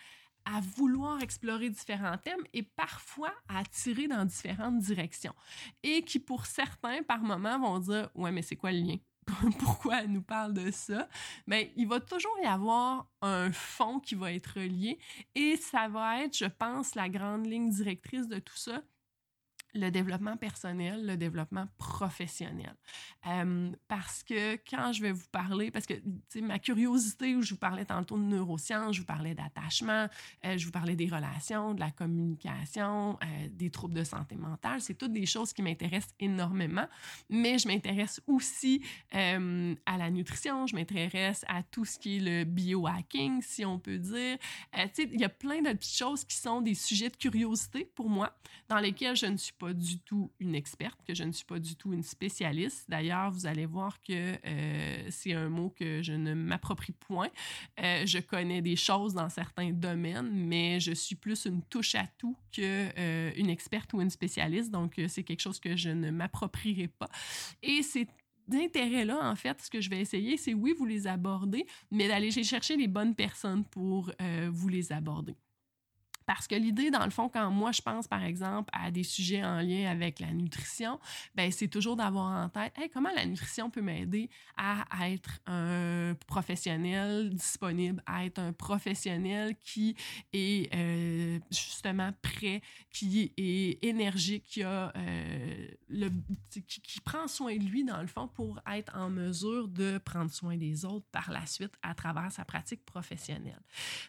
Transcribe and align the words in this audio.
à 0.46 0.62
vouloir 0.62 1.20
explorer 1.24 1.72
différents 1.72 2.20
thèmes 2.20 2.44
et 2.54 2.62
parfois 2.62 3.34
à 3.48 3.64
tirer 3.66 4.08
dans 4.08 4.24
différentes 4.24 4.78
directions. 4.78 5.34
Et 5.82 6.04
qui, 6.04 6.20
pour 6.20 6.46
certains, 6.46 7.02
par 7.02 7.24
moments, 7.24 7.60
vont 7.60 7.80
dire 7.80 8.10
Ouais, 8.14 8.32
mais 8.32 8.44
c'est 8.44 8.56
quoi 8.56 8.72
le 8.72 8.82
lien 8.82 8.98
pourquoi 9.60 10.02
elle 10.02 10.12
nous 10.12 10.22
parle 10.22 10.54
de 10.54 10.72
ça, 10.72 11.10
mais 11.48 11.72
il 11.76 11.88
va 11.88 12.00
toujours 12.00 12.38
y 12.44 12.46
avoir 12.46 13.08
un 13.22 13.52
fond 13.52 14.00
qui 14.00 14.16
va 14.16 14.32
être 14.32 14.60
lié 14.60 15.00
et 15.34 15.58
ça 15.58 15.88
va 15.88 16.22
être, 16.24 16.38
je 16.38 16.46
pense, 16.46 16.96
la 16.96 17.10
grande 17.10 17.46
ligne 17.46 17.70
directrice 17.70 18.28
de 18.28 18.40
tout 18.40 18.58
ça, 18.58 18.82
le 19.76 19.92
développement 19.92 20.38
personnel, 20.38 21.06
le 21.06 21.18
développement 21.18 21.68
professionnel. 21.78 22.76
Euh, 23.28 23.72
parce 23.88 24.24
que 24.24 24.56
quand 24.70 24.94
je 24.94 25.02
vais 25.02 25.12
vous 25.12 25.28
parler, 25.32 25.70
parce 25.70 25.86
que 25.86 25.94
ma 26.40 26.60
curiosité, 26.60 27.36
où 27.36 27.42
je 27.42 27.54
vous 27.54 27.60
parlais 27.60 27.86
tantôt 27.86 28.18
de 28.18 28.24
neurosciences, 28.24 28.96
je 28.96 29.02
vous 29.02 29.06
parlais 29.06 29.36
d'attachement, 29.36 30.08
euh, 30.46 30.58
je 30.58 30.66
vous 30.66 30.72
parlais 30.72 30.96
des 30.96 31.08
relations, 31.08 31.74
de 31.74 31.82
la 31.82 31.92
communication, 31.92 33.20
euh, 33.22 33.48
des 33.52 33.70
troubles 33.70 33.96
de 33.96 34.04
santé 34.04 34.36
mentale, 34.36 34.82
c'est 34.82 34.94
toutes 34.94 35.12
des 35.12 35.26
choses 35.26 35.52
qui 35.52 35.62
m'intéressent 35.62 36.14
énormément, 36.20 36.88
mais 37.30 37.60
je 37.60 37.68
m'intéresse 37.68 38.22
aussi 38.28 38.82
à 39.12 39.98
la 39.98 40.10
nutrition, 40.10 40.68
je 40.68 40.76
m'intéresse 40.76 41.44
à 41.48 41.64
tout 41.64 41.84
ce 41.84 42.00
qui 42.00 42.18
est 42.18 42.20
le 42.20 42.44
biohacking, 42.44 43.42
si 43.42 43.66
on 43.66 43.80
peut 43.80 43.98
dire. 43.98 44.38
il 44.74 45.20
y 45.20 45.24
a 45.24 45.30
plein 45.30 45.62
de 45.62 45.72
petites 45.74 45.98
choses 45.98 46.24
qui 46.24 46.36
sont 46.38 46.62
des 46.62 46.76
sujets 46.76 47.10
de 47.10 47.18
curiosité 47.18 47.86
pour 47.96 48.10
moi, 48.10 48.38
dans 48.70 48.80
lesquels 48.80 49.16
je 49.16 49.26
ne 49.26 49.38
suis 49.38 49.54
pas 49.66 49.74
du 49.74 49.98
tout 49.98 50.32
une 50.40 50.54
experte, 50.54 51.00
que 51.08 51.16
je 51.16 51.24
ne 51.24 51.32
suis 51.32 51.44
pas 51.44 51.58
du 51.58 51.76
tout 51.76 51.92
une 51.92 52.04
spécialiste. 52.04 52.86
D'ailleurs, 52.88 53.32
vous 53.32 53.48
allez 53.48 53.66
voir 53.66 54.00
que 54.04 54.38
euh, 54.46 55.08
c'est 55.10 55.34
un 55.34 55.50
mot 55.50 55.72
que 55.72 56.04
je 56.04 56.14
ne 56.14 56.36
m'approprie 56.36 56.94
point. 56.94 57.30
Euh, 57.80 58.06
je 58.06 58.20
connais 58.20 58.62
des 58.62 58.76
choses 58.76 59.16
dans 59.16 59.28
certains 59.28 59.72
domaines, 59.72 60.30
mais 60.32 60.80
je 60.80 60.92
suis 60.92 61.16
plus 61.16 61.46
une 61.46 61.64
touche 61.64 61.96
à 61.96 62.06
tout 62.20 62.38
qu'une 62.52 62.92
euh, 63.00 63.32
une 63.36 63.50
experte 63.50 63.92
ou 63.94 64.02
une 64.02 64.12
spécialiste. 64.12 64.70
Donc, 64.70 65.02
c'est 65.08 65.24
quelque 65.24 65.42
chose 65.42 65.60
que 65.60 65.76
je 65.76 65.90
ne 65.90 66.12
m'approprierai 66.12 66.88
pas. 66.88 67.10
Et 67.64 67.82
c'est 67.82 68.08
d'intérêt-là, 68.48 69.18
en 69.32 69.36
fait, 69.36 69.60
ce 69.64 69.72
que 69.72 69.82
je 69.82 69.90
vais 69.90 70.00
essayer, 70.00 70.38
c'est 70.38 70.54
oui, 70.54 70.76
vous 70.78 70.86
les 70.86 71.08
aborder, 71.08 71.66
mais 71.90 72.08
d'aller 72.08 72.30
chercher 72.30 72.78
les 72.78 72.88
bonnes 72.88 73.16
personnes 73.16 73.66
pour 73.66 74.12
vous 74.52 74.68
les 74.68 74.92
aborder. 74.92 75.36
Parce 76.26 76.48
que 76.48 76.56
l'idée, 76.56 76.92
dans 76.92 77.04
le 77.04 77.12
fond, 77.12 77.30
quand 77.30 77.52
moi 77.52 77.72
je 77.72 77.82
pense, 77.82 78.08
par 78.08 78.24
exemple, 78.24 78.70
à 78.74 78.92
des 78.92 79.04
sujets 79.04 79.44
en 79.44 79.62
lien 79.62 79.90
avec 79.90 80.20
la 80.20 80.32
nutrition, 80.32 81.00
ben 81.36 81.52
c'est 81.52 81.68
toujours 81.68 81.96
d'avoir 81.96 82.46
en 82.46 82.50
tête, 82.50 82.74
comment 82.94 83.12
la 83.16 83.26
nutrition 83.26 83.70
peut 83.70 83.82
m'aider 83.82 84.30
à 84.58 85.10
être 85.10 85.40
un 85.48 86.16
professionnel 86.28 87.30
disponible, 87.30 88.02
à 88.06 88.26
être 88.26 88.40
un 88.40 88.54
professionnel 88.54 89.56
qui 89.64 89.96
est 90.34 90.74
euh, 90.74 91.40
justement 91.52 92.12
prêt, 92.22 92.62
qui 92.92 93.32
est 93.38 93.84
énergique, 93.84 94.44
qui 94.46 94.64
a 94.64 94.92
euh, 94.96 95.68
le, 95.90 96.10
qui, 96.68 97.02
prend 97.02 97.28
soin 97.28 97.56
de 97.56 97.64
lui 97.64 97.84
dans 97.84 98.02
le 98.02 98.08
fond 98.08 98.28
pour 98.28 98.60
être 98.72 98.96
en 98.96 99.10
mesure 99.10 99.68
de 99.68 99.98
prendre 99.98 100.32
soin 100.32 100.58
des 100.58 100.86
autres 100.86 101.06
par 101.12 101.32
la 101.32 101.46
suite 101.46 101.74
à 101.82 101.94
travers 101.94 102.32
sa 102.32 102.46
pratique 102.46 102.84
professionnelle. 102.86 103.62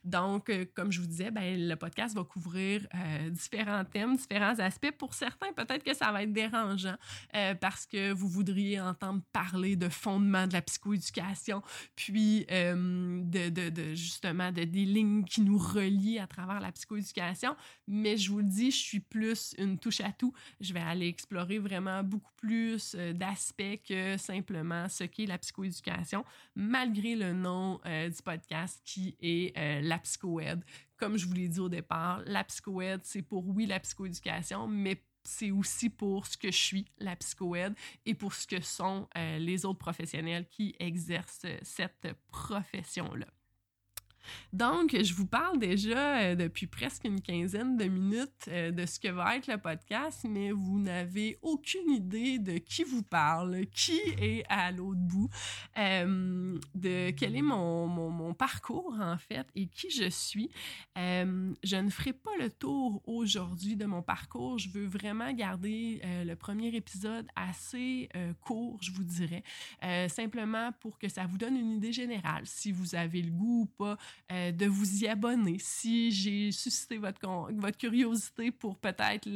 Donc, 0.04 0.50
euh, 0.50 0.64
comme 0.74 0.92
je 0.92 1.00
vous 1.00 1.06
disais, 1.06 1.30
ben 1.30 1.68
le 1.68 1.74
podcast 1.76 2.05
va 2.14 2.24
couvrir 2.24 2.86
euh, 2.94 3.30
différents 3.30 3.84
thèmes, 3.84 4.16
différents 4.16 4.58
aspects. 4.58 4.90
Pour 4.92 5.14
certains, 5.14 5.52
peut-être 5.52 5.82
que 5.82 5.94
ça 5.94 6.12
va 6.12 6.22
être 6.22 6.32
dérangeant 6.32 6.96
euh, 7.34 7.54
parce 7.54 7.86
que 7.86 8.12
vous 8.12 8.28
voudriez 8.28 8.80
entendre 8.80 9.22
parler 9.32 9.76
de 9.76 9.88
fondements 9.88 10.46
de 10.46 10.52
la 10.52 10.62
psychoéducation, 10.62 11.62
puis 11.94 12.46
de, 12.48 13.48
de, 13.48 13.68
de, 13.68 13.94
justement 13.94 14.52
de, 14.52 14.64
des 14.64 14.84
lignes 14.84 15.24
qui 15.24 15.40
nous 15.40 15.58
relient 15.58 16.18
à 16.18 16.26
travers 16.26 16.60
la 16.60 16.72
psychoéducation. 16.72 17.56
Mais 17.86 18.16
je 18.16 18.30
vous 18.30 18.38
le 18.38 18.44
dis, 18.44 18.70
je 18.70 18.76
suis 18.76 19.00
plus 19.00 19.54
une 19.58 19.78
touche 19.78 20.00
à 20.00 20.12
tout. 20.12 20.32
Je 20.60 20.72
vais 20.72 20.80
aller 20.80 21.08
explorer 21.08 21.58
vraiment 21.58 22.02
beaucoup 22.02 22.32
plus 22.36 22.94
d'aspects 23.14 23.80
que 23.88 24.16
simplement 24.16 24.88
ce 24.88 25.04
qu'est 25.04 25.26
la 25.26 25.38
psychoéducation, 25.38 26.24
malgré 26.54 27.16
le 27.16 27.32
nom 27.32 27.80
du 27.84 28.22
podcast 28.22 28.80
qui 28.84 29.16
est 29.20 29.56
la 29.82 29.98
psychoède 29.98 30.64
comme 30.96 31.16
je 31.16 31.26
vous 31.26 31.34
l'ai 31.34 31.48
dit 31.48 31.60
au 31.60 31.68
départ, 31.68 32.22
la 32.26 32.44
psychoède, 32.44 33.00
c'est 33.04 33.22
pour, 33.22 33.46
oui, 33.46 33.66
la 33.66 33.80
psychoéducation, 33.80 34.66
mais 34.66 35.02
c'est 35.24 35.50
aussi 35.50 35.90
pour 35.90 36.26
ce 36.26 36.36
que 36.36 36.50
je 36.50 36.56
suis, 36.56 36.86
la 36.98 37.16
psychoède, 37.16 37.74
et 38.04 38.14
pour 38.14 38.32
ce 38.34 38.46
que 38.46 38.60
sont 38.60 39.08
euh, 39.16 39.38
les 39.38 39.64
autres 39.64 39.78
professionnels 39.78 40.46
qui 40.48 40.74
exercent 40.78 41.46
cette 41.62 42.08
profession-là. 42.28 43.26
Donc, 44.52 44.96
je 45.00 45.14
vous 45.14 45.26
parle 45.26 45.58
déjà 45.58 46.18
euh, 46.18 46.34
depuis 46.34 46.66
presque 46.66 47.04
une 47.04 47.20
quinzaine 47.20 47.76
de 47.76 47.84
minutes 47.84 48.48
euh, 48.48 48.70
de 48.70 48.86
ce 48.86 48.98
que 48.98 49.08
va 49.08 49.36
être 49.36 49.48
le 49.48 49.58
podcast, 49.58 50.26
mais 50.28 50.50
vous 50.50 50.78
n'avez 50.78 51.38
aucune 51.42 51.90
idée 51.90 52.38
de 52.38 52.58
qui 52.58 52.84
vous 52.84 53.02
parle, 53.02 53.66
qui 53.66 54.00
est 54.18 54.44
à 54.48 54.70
l'autre 54.70 55.00
bout, 55.00 55.28
euh, 55.78 56.58
de 56.74 57.10
quel 57.10 57.36
est 57.36 57.42
mon, 57.42 57.86
mon, 57.86 58.34
parcours 58.34 58.96
en 59.00 59.16
fait 59.16 59.46
et 59.54 59.66
qui 59.66 59.88
je 59.90 60.10
suis. 60.10 60.50
je 60.96 61.76
ne 61.76 61.90
ferai 61.90 62.12
pas 62.12 62.36
le 62.38 62.50
tour 62.50 63.02
aujourd'hui 63.06 63.76
de 63.76 63.86
mon 63.86 64.02
parcours. 64.02 64.58
Je 64.58 64.68
veux 64.68 64.86
vraiment 64.86 65.32
garder 65.32 66.02
le 66.24 66.34
premier 66.34 66.74
épisode 66.74 67.26
assez 67.34 68.08
court, 68.40 68.78
je 68.82 68.90
vous 68.92 69.04
dirais, 69.04 69.42
simplement 70.08 70.72
pour 70.80 70.98
que 70.98 71.08
ça 71.08 71.24
vous 71.26 71.38
donne 71.38 71.56
une 71.56 71.72
idée 71.72 71.92
générale, 71.92 72.42
si 72.44 72.72
vous 72.72 72.94
avez 72.94 73.22
le 73.22 73.30
goût 73.30 73.62
ou 73.62 73.66
pas 73.66 73.96
euh, 74.32 74.52
de 74.52 74.66
vous 74.66 75.04
y 75.04 75.08
abonner. 75.08 75.58
Si 75.58 76.10
j'ai 76.10 76.50
suscité 76.52 76.98
votre, 76.98 77.52
votre 77.52 77.78
curiosité 77.78 78.50
pour 78.50 78.76
peut-être 78.78 79.28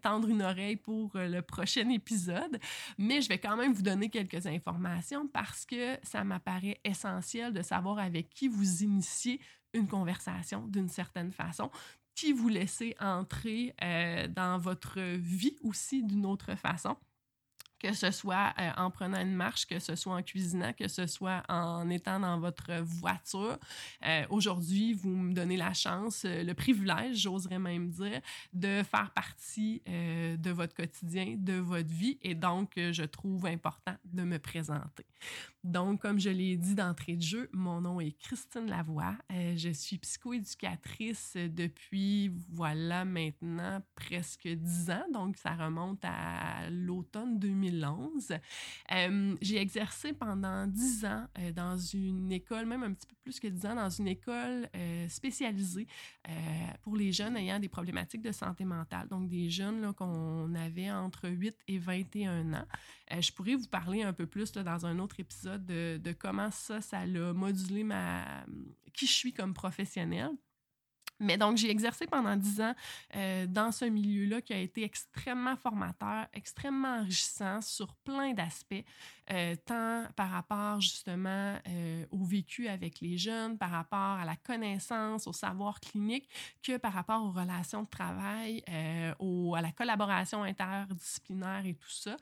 tendre 0.00 0.28
une 0.28 0.42
oreille 0.42 0.76
pour 0.76 1.14
euh, 1.16 1.28
le 1.28 1.42
prochain 1.42 1.88
épisode, 1.90 2.58
mais 2.98 3.20
je 3.20 3.28
vais 3.28 3.38
quand 3.38 3.56
même 3.56 3.72
vous 3.72 3.82
donner 3.82 4.08
quelques 4.10 4.46
informations 4.46 5.28
parce 5.28 5.64
que 5.64 5.96
ça 6.02 6.24
m'apparaît 6.24 6.80
essentiel 6.84 7.52
de 7.52 7.62
savoir 7.62 7.98
avec 7.98 8.30
qui 8.30 8.48
vous 8.48 8.82
initiez 8.82 9.40
une 9.72 9.88
conversation 9.88 10.66
d'une 10.66 10.88
certaine 10.88 11.32
façon, 11.32 11.70
qui 12.14 12.32
vous 12.32 12.48
laissez 12.48 12.94
entrer 13.00 13.74
euh, 13.82 14.28
dans 14.28 14.58
votre 14.58 15.00
vie 15.00 15.56
aussi 15.62 16.02
d'une 16.02 16.26
autre 16.26 16.54
façon 16.54 16.96
que 17.84 17.92
ce 17.92 18.10
soit 18.10 18.54
euh, 18.58 18.70
en 18.78 18.90
prenant 18.90 19.20
une 19.20 19.34
marche, 19.34 19.66
que 19.66 19.78
ce 19.78 19.94
soit 19.94 20.14
en 20.14 20.22
cuisinant, 20.22 20.72
que 20.72 20.88
ce 20.88 21.06
soit 21.06 21.42
en 21.50 21.90
étant 21.90 22.18
dans 22.18 22.40
votre 22.40 22.80
voiture. 22.80 23.58
Euh, 24.06 24.24
aujourd'hui, 24.30 24.94
vous 24.94 25.10
me 25.10 25.34
donnez 25.34 25.58
la 25.58 25.74
chance, 25.74 26.24
euh, 26.24 26.42
le 26.42 26.54
privilège, 26.54 27.18
j'oserais 27.18 27.58
même 27.58 27.90
dire, 27.90 28.22
de 28.54 28.82
faire 28.84 29.10
partie 29.10 29.82
de 29.86 30.50
votre 30.50 30.74
quotidien, 30.74 31.34
de 31.36 31.54
votre 31.54 31.90
vie, 31.90 32.18
et 32.22 32.34
donc 32.34 32.72
je 32.76 33.02
trouve 33.02 33.44
important 33.46 33.96
de 34.04 34.22
me 34.22 34.38
présenter. 34.38 35.04
Donc, 35.64 36.00
comme 36.00 36.20
je 36.20 36.30
l'ai 36.30 36.56
dit 36.56 36.74
d'entrée 36.74 37.16
de 37.16 37.22
jeu, 37.22 37.50
mon 37.52 37.80
nom 37.80 38.00
est 38.00 38.12
Christine 38.12 38.66
Lavoie. 38.66 39.16
je 39.30 39.70
suis 39.70 39.98
psychoéducatrice 39.98 41.36
depuis, 41.36 42.30
voilà, 42.50 43.04
maintenant 43.04 43.82
presque 43.94 44.48
dix 44.48 44.90
ans, 44.90 45.04
donc 45.12 45.36
ça 45.36 45.54
remonte 45.54 46.04
à 46.04 46.68
l'automne 46.70 47.38
2000 47.38 47.84
euh, 48.92 49.36
j'ai 49.40 49.60
exercé 49.60 50.12
pendant 50.12 50.66
dix 50.66 51.04
ans 51.04 51.26
euh, 51.38 51.52
dans 51.52 51.76
une 51.76 52.32
école, 52.32 52.66
même 52.66 52.82
un 52.82 52.92
petit 52.92 53.06
peu 53.06 53.14
plus 53.22 53.40
que 53.40 53.46
dix 53.46 53.66
ans, 53.66 53.74
dans 53.74 53.90
une 53.90 54.08
école 54.08 54.68
euh, 54.76 55.08
spécialisée 55.08 55.86
pour 56.82 56.96
les 56.96 57.12
jeunes 57.12 57.36
ayant 57.36 57.58
des 57.58 57.68
problématiques 57.68 58.22
de 58.22 58.32
santé 58.32 58.64
mentale. 58.64 59.08
Donc, 59.08 59.28
des 59.28 59.50
jeunes 59.50 59.92
qu'on 59.94 60.54
avait 60.54 60.90
entre 60.90 61.28
8 61.28 61.54
et 61.68 61.78
21 61.78 62.54
ans. 62.54 62.66
je 63.10 63.30
pourrais 63.32 63.54
vous 63.54 63.66
parler 63.66 64.02
un 64.02 64.12
peu 64.12 64.26
plus 64.26 64.52
dans 64.52 64.86
un 64.86 64.98
autre 64.98 65.20
épisode 65.20 65.53
de, 65.58 65.98
de 65.98 66.12
comment 66.12 66.50
ça, 66.50 66.80
ça 66.80 66.98
a 67.00 67.06
modulé 67.06 67.84
ma, 67.84 68.44
qui 68.92 69.06
je 69.06 69.12
suis 69.12 69.32
comme 69.32 69.54
professionnelle. 69.54 70.30
Mais 71.20 71.36
donc, 71.36 71.56
j'ai 71.56 71.70
exercé 71.70 72.06
pendant 72.06 72.36
dix 72.36 72.60
ans 72.60 72.74
euh, 73.14 73.46
dans 73.46 73.70
ce 73.70 73.84
milieu-là 73.84 74.40
qui 74.40 74.52
a 74.52 74.58
été 74.58 74.82
extrêmement 74.82 75.56
formateur, 75.56 76.26
extrêmement 76.32 76.96
enrichissant 76.98 77.60
sur 77.60 77.94
plein 77.94 78.32
d'aspects, 78.32 78.84
euh, 79.30 79.54
tant 79.64 80.06
par 80.16 80.30
rapport 80.30 80.80
justement 80.80 81.56
euh, 81.68 82.04
au 82.10 82.24
vécu 82.24 82.68
avec 82.68 83.00
les 83.00 83.16
jeunes, 83.16 83.56
par 83.56 83.70
rapport 83.70 83.98
à 83.98 84.24
la 84.24 84.34
connaissance, 84.36 85.26
au 85.28 85.32
savoir 85.32 85.78
clinique, 85.80 86.28
que 86.62 86.76
par 86.78 86.92
rapport 86.92 87.22
aux 87.22 87.30
relations 87.30 87.82
de 87.82 87.88
travail, 87.88 88.62
à 88.68 89.60
la 89.60 89.72
collaboration 89.72 90.42
interdisciplinaire 90.42 91.64
et 91.64 91.74
tout 91.74 91.90
ça. 91.90 92.16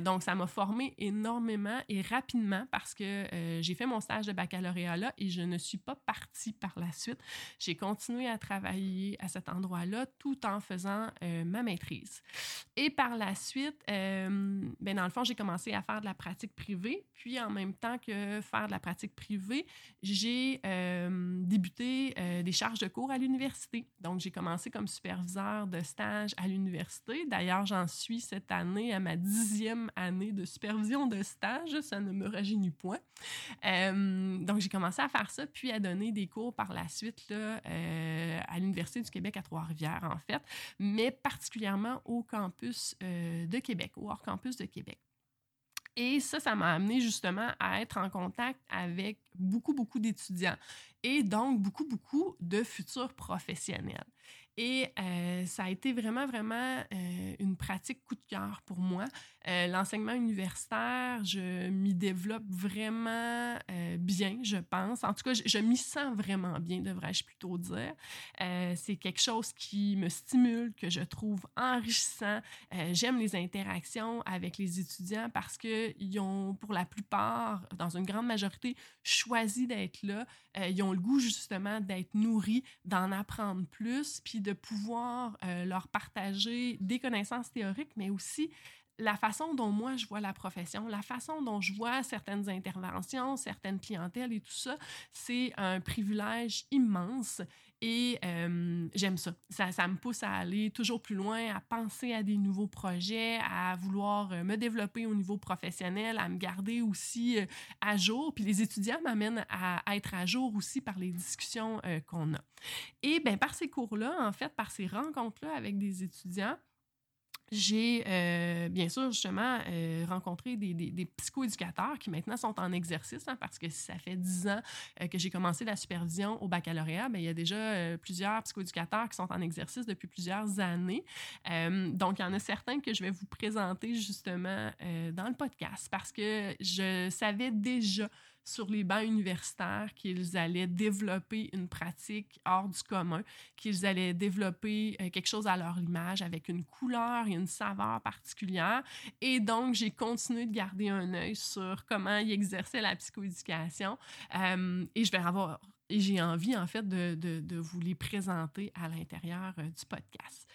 donc, 0.00 0.22
ça 0.22 0.34
m'a 0.34 0.46
formé 0.46 0.94
énormément 0.98 1.78
et 1.88 2.00
rapidement 2.02 2.66
parce 2.70 2.94
que 2.94 3.26
j'ai 3.60 3.74
fait 3.74 3.86
mon 3.86 4.00
stage 4.00 4.26
de 4.26 4.32
baccalauréat 4.32 4.96
là 4.96 5.12
et 5.18 5.28
je 5.28 5.42
ne 5.42 5.58
suis 5.58 5.78
pas 5.78 5.94
partie 5.94 6.52
par 6.52 6.72
la 6.76 6.90
suite. 6.92 7.20
J'ai 7.58 7.76
continué 7.76 8.22
travailler 8.38 9.16
à 9.20 9.28
cet 9.28 9.48
endroit-là 9.48 10.06
tout 10.18 10.44
en 10.46 10.60
faisant 10.60 11.08
euh, 11.22 11.44
ma 11.44 11.62
maîtrise. 11.62 12.22
Et 12.76 12.90
par 12.90 13.16
la 13.16 13.34
suite, 13.34 13.82
euh, 13.90 14.62
ben 14.80 14.96
dans 14.96 15.04
le 15.04 15.10
fond, 15.10 15.24
j'ai 15.24 15.34
commencé 15.34 15.72
à 15.72 15.82
faire 15.82 16.00
de 16.00 16.06
la 16.06 16.14
pratique 16.14 16.54
privée. 16.54 17.04
Puis 17.14 17.38
en 17.40 17.50
même 17.50 17.74
temps 17.74 17.98
que 17.98 18.40
faire 18.40 18.66
de 18.66 18.72
la 18.72 18.78
pratique 18.78 19.14
privée, 19.14 19.66
j'ai 20.02 20.60
euh, 20.66 21.38
débuté 21.44 22.14
des 22.42 22.52
charges 22.52 22.80
de 22.80 22.88
cours 22.88 23.10
à 23.10 23.18
l'université. 23.18 23.86
Donc, 24.00 24.20
j'ai 24.20 24.30
commencé 24.30 24.70
comme 24.70 24.88
superviseur 24.88 25.66
de 25.66 25.80
stage 25.82 26.34
à 26.36 26.48
l'université. 26.48 27.24
D'ailleurs, 27.26 27.66
j'en 27.66 27.86
suis 27.86 28.20
cette 28.20 28.50
année 28.50 28.92
à 28.92 29.00
ma 29.00 29.16
dixième 29.16 29.90
année 29.94 30.32
de 30.32 30.44
supervision 30.44 31.06
de 31.06 31.22
stage. 31.22 31.80
Ça 31.80 32.00
ne 32.00 32.12
me 32.12 32.28
rajeunit 32.28 32.70
point. 32.70 32.98
donc, 33.62 34.60
j'ai 34.60 34.68
commencé 34.68 35.00
à 35.02 35.08
faire 35.08 35.30
ça, 35.30 35.46
puis 35.46 35.70
à 35.70 35.78
donner 35.78 36.12
des 36.12 36.26
cours 36.26 36.54
par 36.54 36.72
la 36.72 36.88
suite 36.88 37.24
là, 37.28 37.60
euh, 38.12 38.40
à 38.46 38.58
l'Université 38.58 39.00
du 39.00 39.10
Québec 39.10 39.36
à 39.36 39.42
Trois-Rivières, 39.42 40.04
en 40.04 40.18
fait, 40.18 40.42
mais 40.78 41.10
particulièrement 41.10 42.00
au 42.04 42.22
campus 42.22 42.94
euh, 43.02 43.46
de 43.46 43.58
Québec, 43.58 43.92
au 43.96 44.10
hors 44.10 44.22
campus 44.22 44.56
de 44.56 44.66
Québec. 44.66 44.98
Et 45.96 46.20
ça, 46.20 46.40
ça 46.40 46.54
m'a 46.54 46.74
amené 46.74 47.00
justement 47.00 47.48
à 47.58 47.80
être 47.80 47.98
en 47.98 48.08
contact 48.08 48.60
avec 48.70 49.18
beaucoup, 49.34 49.74
beaucoup 49.74 49.98
d'étudiants 49.98 50.56
et 51.02 51.22
donc 51.22 51.60
beaucoup, 51.60 51.86
beaucoup 51.86 52.36
de 52.40 52.62
futurs 52.62 53.12
professionnels. 53.12 54.06
Et 54.56 54.88
euh, 54.98 55.44
ça 55.46 55.64
a 55.64 55.70
été 55.70 55.92
vraiment, 55.92 56.26
vraiment 56.26 56.82
une 57.38 57.51
coup 57.90 58.14
de 58.14 58.22
cœur 58.28 58.62
pour 58.64 58.78
moi. 58.78 59.04
Euh, 59.48 59.66
l'enseignement 59.66 60.12
universitaire, 60.12 61.24
je 61.24 61.68
m'y 61.68 61.94
développe 61.94 62.44
vraiment 62.48 63.58
bien, 63.98 64.38
je 64.42 64.58
pense. 64.58 65.04
En 65.04 65.12
tout 65.14 65.24
cas, 65.24 65.32
je, 65.34 65.58
m'y 65.58 65.76
sens 65.76 66.16
vraiment 66.16 66.58
bien, 66.60 66.80
devrais-je 66.80 67.24
plutôt 67.24 67.58
dire. 67.58 67.94
c'est 68.38 68.96
quelque 68.96 69.20
chose 69.20 69.52
qui 69.52 69.96
me 69.96 70.08
stimule, 70.08 70.72
que 70.74 70.90
je 70.90 71.00
trouve 71.00 71.46
enrichissant. 71.56 72.40
J'aime 72.92 73.18
les 73.18 73.34
interactions 73.34 74.22
avec 74.22 74.58
les 74.58 74.80
étudiants 74.80 75.28
parce 75.32 75.58
qu'ils 75.58 76.20
ont, 76.20 76.54
pour 76.54 76.72
la 76.72 76.84
plupart, 76.84 77.66
dans 77.76 77.96
une 77.96 78.04
grande 78.04 78.26
majorité, 78.26 78.76
choisi 79.02 79.66
d'être 79.66 80.02
là. 80.02 80.26
ils 80.68 80.82
ont 80.82 80.92
le 80.92 81.00
goût 81.00 81.18
justement 81.18 81.80
d'être 81.80 82.14
nourris, 82.14 82.62
d'en 82.84 83.12
apprendre 83.12 83.66
plus, 83.66 84.20
puis 84.20 84.40
de 84.40 84.52
pouvoir 84.52 85.36
euh, 85.44 85.64
leur 85.64 85.88
partager 85.88 86.76
des 86.80 86.98
connaissances 86.98 87.50
théoriques, 87.50 87.71
mais 87.96 88.10
aussi 88.10 88.50
la 88.98 89.16
façon 89.16 89.54
dont 89.54 89.70
moi 89.70 89.96
je 89.96 90.06
vois 90.06 90.20
la 90.20 90.32
profession, 90.32 90.86
la 90.86 91.02
façon 91.02 91.42
dont 91.42 91.60
je 91.60 91.72
vois 91.72 92.02
certaines 92.02 92.48
interventions, 92.48 93.36
certaines 93.36 93.80
clientèles 93.80 94.32
et 94.32 94.40
tout 94.40 94.52
ça, 94.52 94.76
c'est 95.12 95.52
un 95.56 95.80
privilège 95.80 96.64
immense 96.70 97.42
et 97.84 98.16
euh, 98.24 98.88
j'aime 98.94 99.16
ça. 99.18 99.34
ça. 99.50 99.88
me 99.88 99.96
pousse 99.96 100.22
à 100.22 100.30
aller 100.30 100.70
toujours 100.70 101.02
plus 101.02 101.16
loin, 101.16 101.52
à 101.52 101.60
penser 101.60 102.12
à 102.12 102.22
des 102.22 102.36
nouveaux 102.36 102.68
projets, 102.68 103.40
à 103.42 103.74
vouloir 103.74 104.32
euh, 104.32 104.44
me 104.44 104.56
développer 104.56 105.04
au 105.04 105.16
niveau 105.16 105.36
professionnel, 105.36 106.16
à 106.18 106.28
me 106.28 106.36
garder 106.36 106.80
aussi 106.80 107.40
euh, 107.40 107.46
à 107.80 107.96
jour. 107.96 108.32
Puis 108.34 108.44
les 108.44 108.62
étudiants 108.62 109.00
m'amènent 109.02 109.44
à, 109.48 109.82
être 109.96 110.14
à 110.14 110.26
jour 110.26 110.54
aussi 110.54 110.80
par 110.80 110.96
les 110.96 111.10
discussions 111.10 111.80
qu'on 112.06 112.34
a. 112.34 112.40
Et 113.02 113.18
bien, 113.18 113.36
par 113.36 113.54
ces 113.54 113.68
cours-là, 113.68 114.16
en 114.20 114.32
fait, 114.32 114.54
par 114.54 114.70
ces 114.70 114.86
rencontres-là 114.86 115.52
avec 115.56 115.76
des 115.76 116.04
étudiants, 116.04 116.56
j'ai 117.52 118.02
euh, 118.06 118.70
bien 118.70 118.88
sûr 118.88 119.10
justement 119.10 119.58
euh, 119.68 120.06
rencontré 120.08 120.56
des, 120.56 120.72
des, 120.72 121.04
psychoéducateurs 121.04 121.98
qui 121.98 122.08
maintenant 122.08 122.38
sont 122.38 122.58
en 122.58 122.72
exercice 122.72 123.28
hein, 123.28 123.36
parce 123.38 123.58
que 123.58 123.68
ça 123.68 123.98
fait 123.98 124.16
dix 124.16 124.48
ans 124.48 124.62
euh, 125.02 125.06
que 125.06 125.18
j'ai 125.18 125.28
commencé 125.28 125.62
la 125.66 125.76
supervision 125.76 126.42
au 126.42 126.48
baccalauréat. 126.48 127.10
Bien, 127.10 127.20
il 127.20 127.24
y 127.24 127.28
a 127.28 127.34
déjà 127.34 127.98
plusieurs 127.98 128.42
psychoéducateurs 128.42 129.06
qui 129.10 129.16
sont 129.16 129.30
en 129.30 129.40
exercice 129.42 129.84
depuis 129.84 130.08
plusieurs 130.08 130.58
années. 130.60 131.04
donc, 131.90 132.18
il 132.18 132.22
y 132.22 132.24
en 132.24 132.32
a 132.32 132.38
certains 132.38 132.80
que 132.80 132.94
je 132.94 133.02
vais 133.02 133.10
vous 133.10 133.26
présenter 133.26 133.94
justement 133.94 134.70
dans 135.12 135.28
le 135.28 135.34
podcast 135.34 135.88
parce 135.90 136.10
que 136.10 136.54
je 136.58 137.08
savais 137.10 137.50
déjà 137.50 138.08
sur 138.44 138.68
les 138.70 138.84
bancs 138.84 139.04
universitaires 139.04 139.92
qu'ils 139.94 140.36
allaient 140.36 140.66
développer 140.66 141.50
une 141.52 141.68
pratique 141.68 142.40
hors 142.44 142.68
du 142.68 142.82
commun, 142.82 143.22
qu'ils 143.56 143.86
allaient 143.86 144.14
développer 144.14 144.96
euh, 145.00 145.10
quelque 145.10 145.28
chose 145.28 145.46
à 145.46 145.56
leur 145.56 145.78
image 145.78 146.22
avec 146.22 146.48
une 146.48 146.64
couleur 146.64 147.26
et 147.26 147.32
une 147.32 147.46
saveur 147.46 148.00
particulière. 148.00 148.82
Et 149.20 149.40
donc, 149.40 149.74
j'ai 149.74 149.90
continué 149.90 150.46
de 150.46 150.52
garder 150.52 150.88
un 150.88 151.14
œil 151.14 151.36
sur 151.36 151.84
comment 151.86 152.18
ils 152.18 152.32
exerçaient 152.32 152.80
la 152.80 152.96
psychoéducation. 152.96 153.98
Euh, 154.34 154.84
et 154.94 155.04
je 155.04 155.10
vais 155.12 155.18
avoir 155.18 155.60
j'ai 155.90 156.22
envie, 156.22 156.56
en 156.56 156.66
fait, 156.66 156.88
de, 156.88 157.14
de, 157.14 157.40
de, 157.40 157.56
vous 157.56 157.80
les 157.80 157.94
présenter 157.94 158.72
à 158.74 158.88
l'intérieur 158.88 159.52
euh, 159.58 159.64
du 159.64 159.84
podcast. 159.86 160.48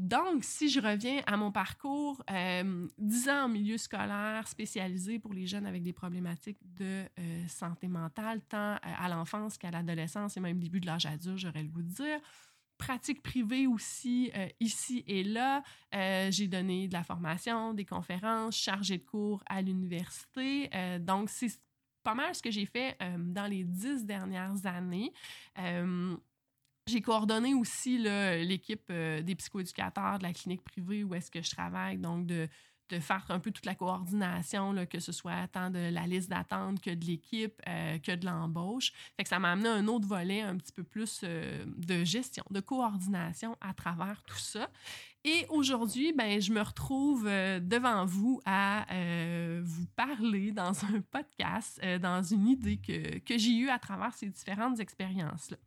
Donc, 0.00 0.44
si 0.44 0.70
je 0.70 0.80
reviens 0.80 1.20
à 1.26 1.36
mon 1.36 1.52
parcours, 1.52 2.24
euh, 2.30 2.88
10 2.96 3.28
ans 3.28 3.44
en 3.44 3.48
milieu 3.50 3.76
scolaire 3.76 4.48
spécialisé 4.48 5.18
pour 5.18 5.34
les 5.34 5.46
jeunes 5.46 5.66
avec 5.66 5.82
des 5.82 5.92
problématiques 5.92 6.56
de 6.74 7.04
euh, 7.18 7.46
santé 7.48 7.86
mentale, 7.86 8.40
tant 8.48 8.76
euh, 8.76 8.78
à 8.82 9.10
l'enfance 9.10 9.58
qu'à 9.58 9.70
l'adolescence 9.70 10.38
et 10.38 10.40
même 10.40 10.58
début 10.58 10.80
de 10.80 10.86
l'âge 10.86 11.04
adulte, 11.04 11.36
j'aurais 11.36 11.62
le 11.62 11.68
goût 11.68 11.82
de 11.82 11.92
dire. 11.92 12.18
Pratique 12.78 13.22
privée 13.22 13.66
aussi, 13.66 14.30
euh, 14.36 14.48
ici 14.58 15.04
et 15.06 15.22
là. 15.22 15.62
Euh, 15.94 16.30
j'ai 16.30 16.48
donné 16.48 16.88
de 16.88 16.94
la 16.94 17.04
formation, 17.04 17.74
des 17.74 17.84
conférences, 17.84 18.56
chargé 18.56 18.96
de 18.96 19.04
cours 19.04 19.44
à 19.50 19.60
l'université. 19.60 20.70
Euh, 20.74 20.98
donc, 20.98 21.28
c'est 21.28 21.60
pas 22.02 22.14
mal 22.14 22.34
ce 22.34 22.40
que 22.40 22.50
j'ai 22.50 22.64
fait 22.64 22.96
dans 23.18 23.46
les 23.46 23.62
dix 23.62 24.06
dernières 24.06 24.64
années. 24.64 25.12
J'ai 26.86 27.00
coordonné 27.00 27.54
aussi 27.54 27.98
l'équipe 27.98 28.88
euh, 28.90 29.22
des 29.22 29.34
psychoéducateurs 29.34 30.18
de 30.18 30.24
la 30.24 30.32
clinique 30.32 30.62
privée 30.62 31.04
où 31.04 31.14
est-ce 31.14 31.30
que 31.30 31.42
je 31.42 31.50
travaille, 31.50 31.98
donc 31.98 32.26
de, 32.26 32.48
de 32.90 32.98
faire 32.98 33.24
un 33.28 33.38
peu 33.38 33.50
toute 33.50 33.66
la 33.66 33.74
coordination, 33.74 34.74
que 34.86 34.98
ce 34.98 35.12
soit 35.12 35.46
tant 35.48 35.70
de 35.70 35.90
la 35.92 36.06
liste 36.06 36.28
d'attente 36.28 36.80
que 36.80 36.90
de 36.90 37.04
l'équipe, 37.04 37.60
euh, 37.68 37.98
que 37.98 38.12
de 38.12 38.26
l'embauche. 38.26 38.92
Fait 39.16 39.22
que 39.22 39.28
ça 39.28 39.38
m'a 39.38 39.52
amené 39.52 39.68
un 39.68 39.86
autre 39.86 40.06
volet 40.06 40.42
un 40.42 40.56
petit 40.56 40.72
peu 40.72 40.82
plus 40.82 41.20
euh, 41.22 41.64
de 41.66 42.04
gestion, 42.04 42.44
de 42.50 42.60
coordination 42.60 43.56
à 43.60 43.72
travers 43.72 44.22
tout 44.24 44.38
ça. 44.38 44.68
Et 45.22 45.44
aujourd'hui, 45.50 46.14
ben, 46.14 46.40
je 46.40 46.50
me 46.50 46.62
retrouve 46.62 47.26
euh, 47.26 47.60
devant 47.60 48.06
vous 48.06 48.40
à 48.46 48.90
euh, 48.90 49.60
vous 49.62 49.84
parler 49.94 50.50
dans 50.50 50.70
un 50.94 51.02
podcast, 51.10 51.78
euh, 51.84 51.98
dans 51.98 52.22
une 52.22 52.48
idée 52.48 52.78
que, 52.78 53.18
que 53.18 53.36
j'ai 53.36 53.54
eue 53.54 53.68
à 53.68 53.78
travers 53.78 54.14
ces 54.14 54.30
différentes 54.30 54.80
expériences-là. 54.80 55.58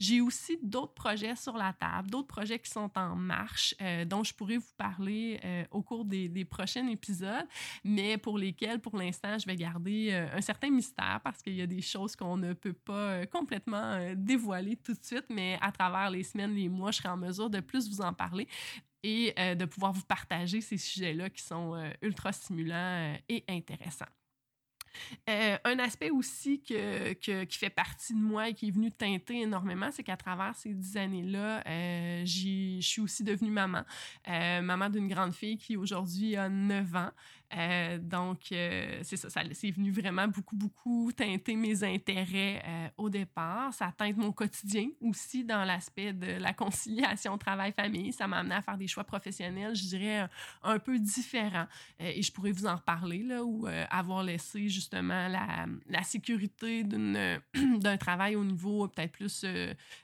J'ai 0.00 0.20
aussi 0.20 0.58
d'autres 0.60 0.94
projets 0.94 1.36
sur 1.36 1.56
la 1.56 1.72
table, 1.72 2.10
d'autres 2.10 2.26
projets 2.26 2.58
qui 2.58 2.70
sont 2.70 2.90
en 2.96 3.16
marche, 3.16 3.74
dont 4.06 4.22
je 4.22 4.32
pourrais 4.32 4.58
vous 4.58 4.74
parler 4.76 5.40
au 5.72 5.82
cours 5.82 6.04
des, 6.04 6.28
des, 6.28 6.44
prochains 6.44 6.86
épisodes, 6.86 7.48
mais 7.82 8.16
pour 8.16 8.38
lesquels, 8.38 8.78
pour 8.78 8.96
l'instant, 8.96 9.36
je 9.36 9.44
vais 9.44 9.56
garder 9.56 10.12
un 10.12 10.40
certain 10.40 10.70
mystère 10.70 11.20
parce 11.24 11.42
qu'il 11.42 11.54
y 11.54 11.62
a 11.62 11.66
des 11.66 11.80
choses 11.80 12.14
qu'on 12.14 12.36
ne 12.36 12.52
peut 12.52 12.74
pas 12.74 13.26
complètement 13.26 13.98
dévoiler 14.14 14.76
tout 14.76 14.94
de 14.94 15.02
suite, 15.02 15.26
mais 15.30 15.58
à 15.60 15.72
travers 15.72 16.10
les 16.10 16.22
semaines, 16.22 16.54
les 16.54 16.68
mois, 16.68 16.92
je 16.92 16.98
serai 16.98 17.08
en 17.08 17.16
mesure 17.16 17.50
de 17.50 17.58
plus 17.58 17.88
vous 17.88 18.02
en 18.02 18.12
parler 18.12 18.46
et 19.06 19.32
euh, 19.38 19.54
de 19.54 19.64
pouvoir 19.64 19.92
vous 19.92 20.02
partager 20.02 20.60
ces 20.60 20.78
sujets-là 20.78 21.30
qui 21.30 21.40
sont 21.40 21.76
euh, 21.76 21.88
ultra 22.02 22.32
stimulants 22.32 22.74
euh, 22.74 23.14
et 23.28 23.44
intéressants. 23.48 24.04
un 25.28 25.78
aspect 25.78 26.10
aussi 26.10 26.60
que, 26.62 27.12
qui 27.12 27.58
fait 27.58 27.70
partie 27.70 28.14
de 28.14 28.18
moi 28.18 28.48
et 28.48 28.54
qui 28.54 28.68
est 28.68 28.70
venu 28.72 28.90
teinter 28.90 29.42
énormément, 29.42 29.90
c'est 29.92 30.02
qu'à 30.02 30.16
travers 30.16 30.56
ces 30.56 30.72
dix 30.72 30.96
années-là, 30.96 31.62
je 32.24 32.78
suis 32.80 33.00
aussi 33.02 33.22
devenue 33.22 33.50
maman. 33.50 33.82
maman 34.26 34.88
d'une 34.88 35.06
grande 35.06 35.34
fille 35.34 35.58
qui 35.58 35.76
aujourd'hui 35.76 36.34
a 36.34 36.48
9 36.48 36.96
ans. 36.96 37.10
Euh, 37.54 37.98
donc, 37.98 38.50
euh, 38.52 38.98
c'est 39.02 39.16
ça, 39.16 39.30
ça 39.30 39.42
c'est 39.52 39.70
venu 39.70 39.90
vraiment 39.92 40.26
beaucoup, 40.26 40.56
beaucoup 40.56 41.12
teinter 41.12 41.54
mes 41.54 41.84
intérêts 41.84 42.62
euh, 42.66 42.88
au 42.96 43.08
départ. 43.08 43.72
Ça 43.72 43.92
teinte 43.96 44.16
mon 44.16 44.32
quotidien 44.32 44.88
aussi 45.00 45.44
dans 45.44 45.64
l'aspect 45.64 46.12
de 46.12 46.40
la 46.40 46.52
conciliation 46.52 47.38
travail-famille. 47.38 48.12
Ça 48.12 48.26
m'a 48.26 48.38
amené 48.38 48.56
à 48.56 48.62
faire 48.62 48.76
des 48.76 48.88
choix 48.88 49.04
professionnels, 49.04 49.76
je 49.76 49.84
dirais, 49.84 50.28
un, 50.62 50.78
peu 50.78 50.98
différents. 50.98 51.66
et 51.98 52.22
je 52.22 52.32
pourrais 52.32 52.52
vous 52.52 52.66
en 52.66 52.76
reparler, 52.76 53.22
là, 53.22 53.44
ou 53.44 53.66
avoir 53.90 54.22
laissé 54.22 54.68
justement 54.68 55.28
la, 55.28 55.66
la 55.88 56.02
sécurité 56.02 56.84
d'un 56.84 57.96
travail 57.96 58.36
au 58.36 58.44
niveau 58.44 58.88
peut-être 58.88 59.12
plus 59.12 59.44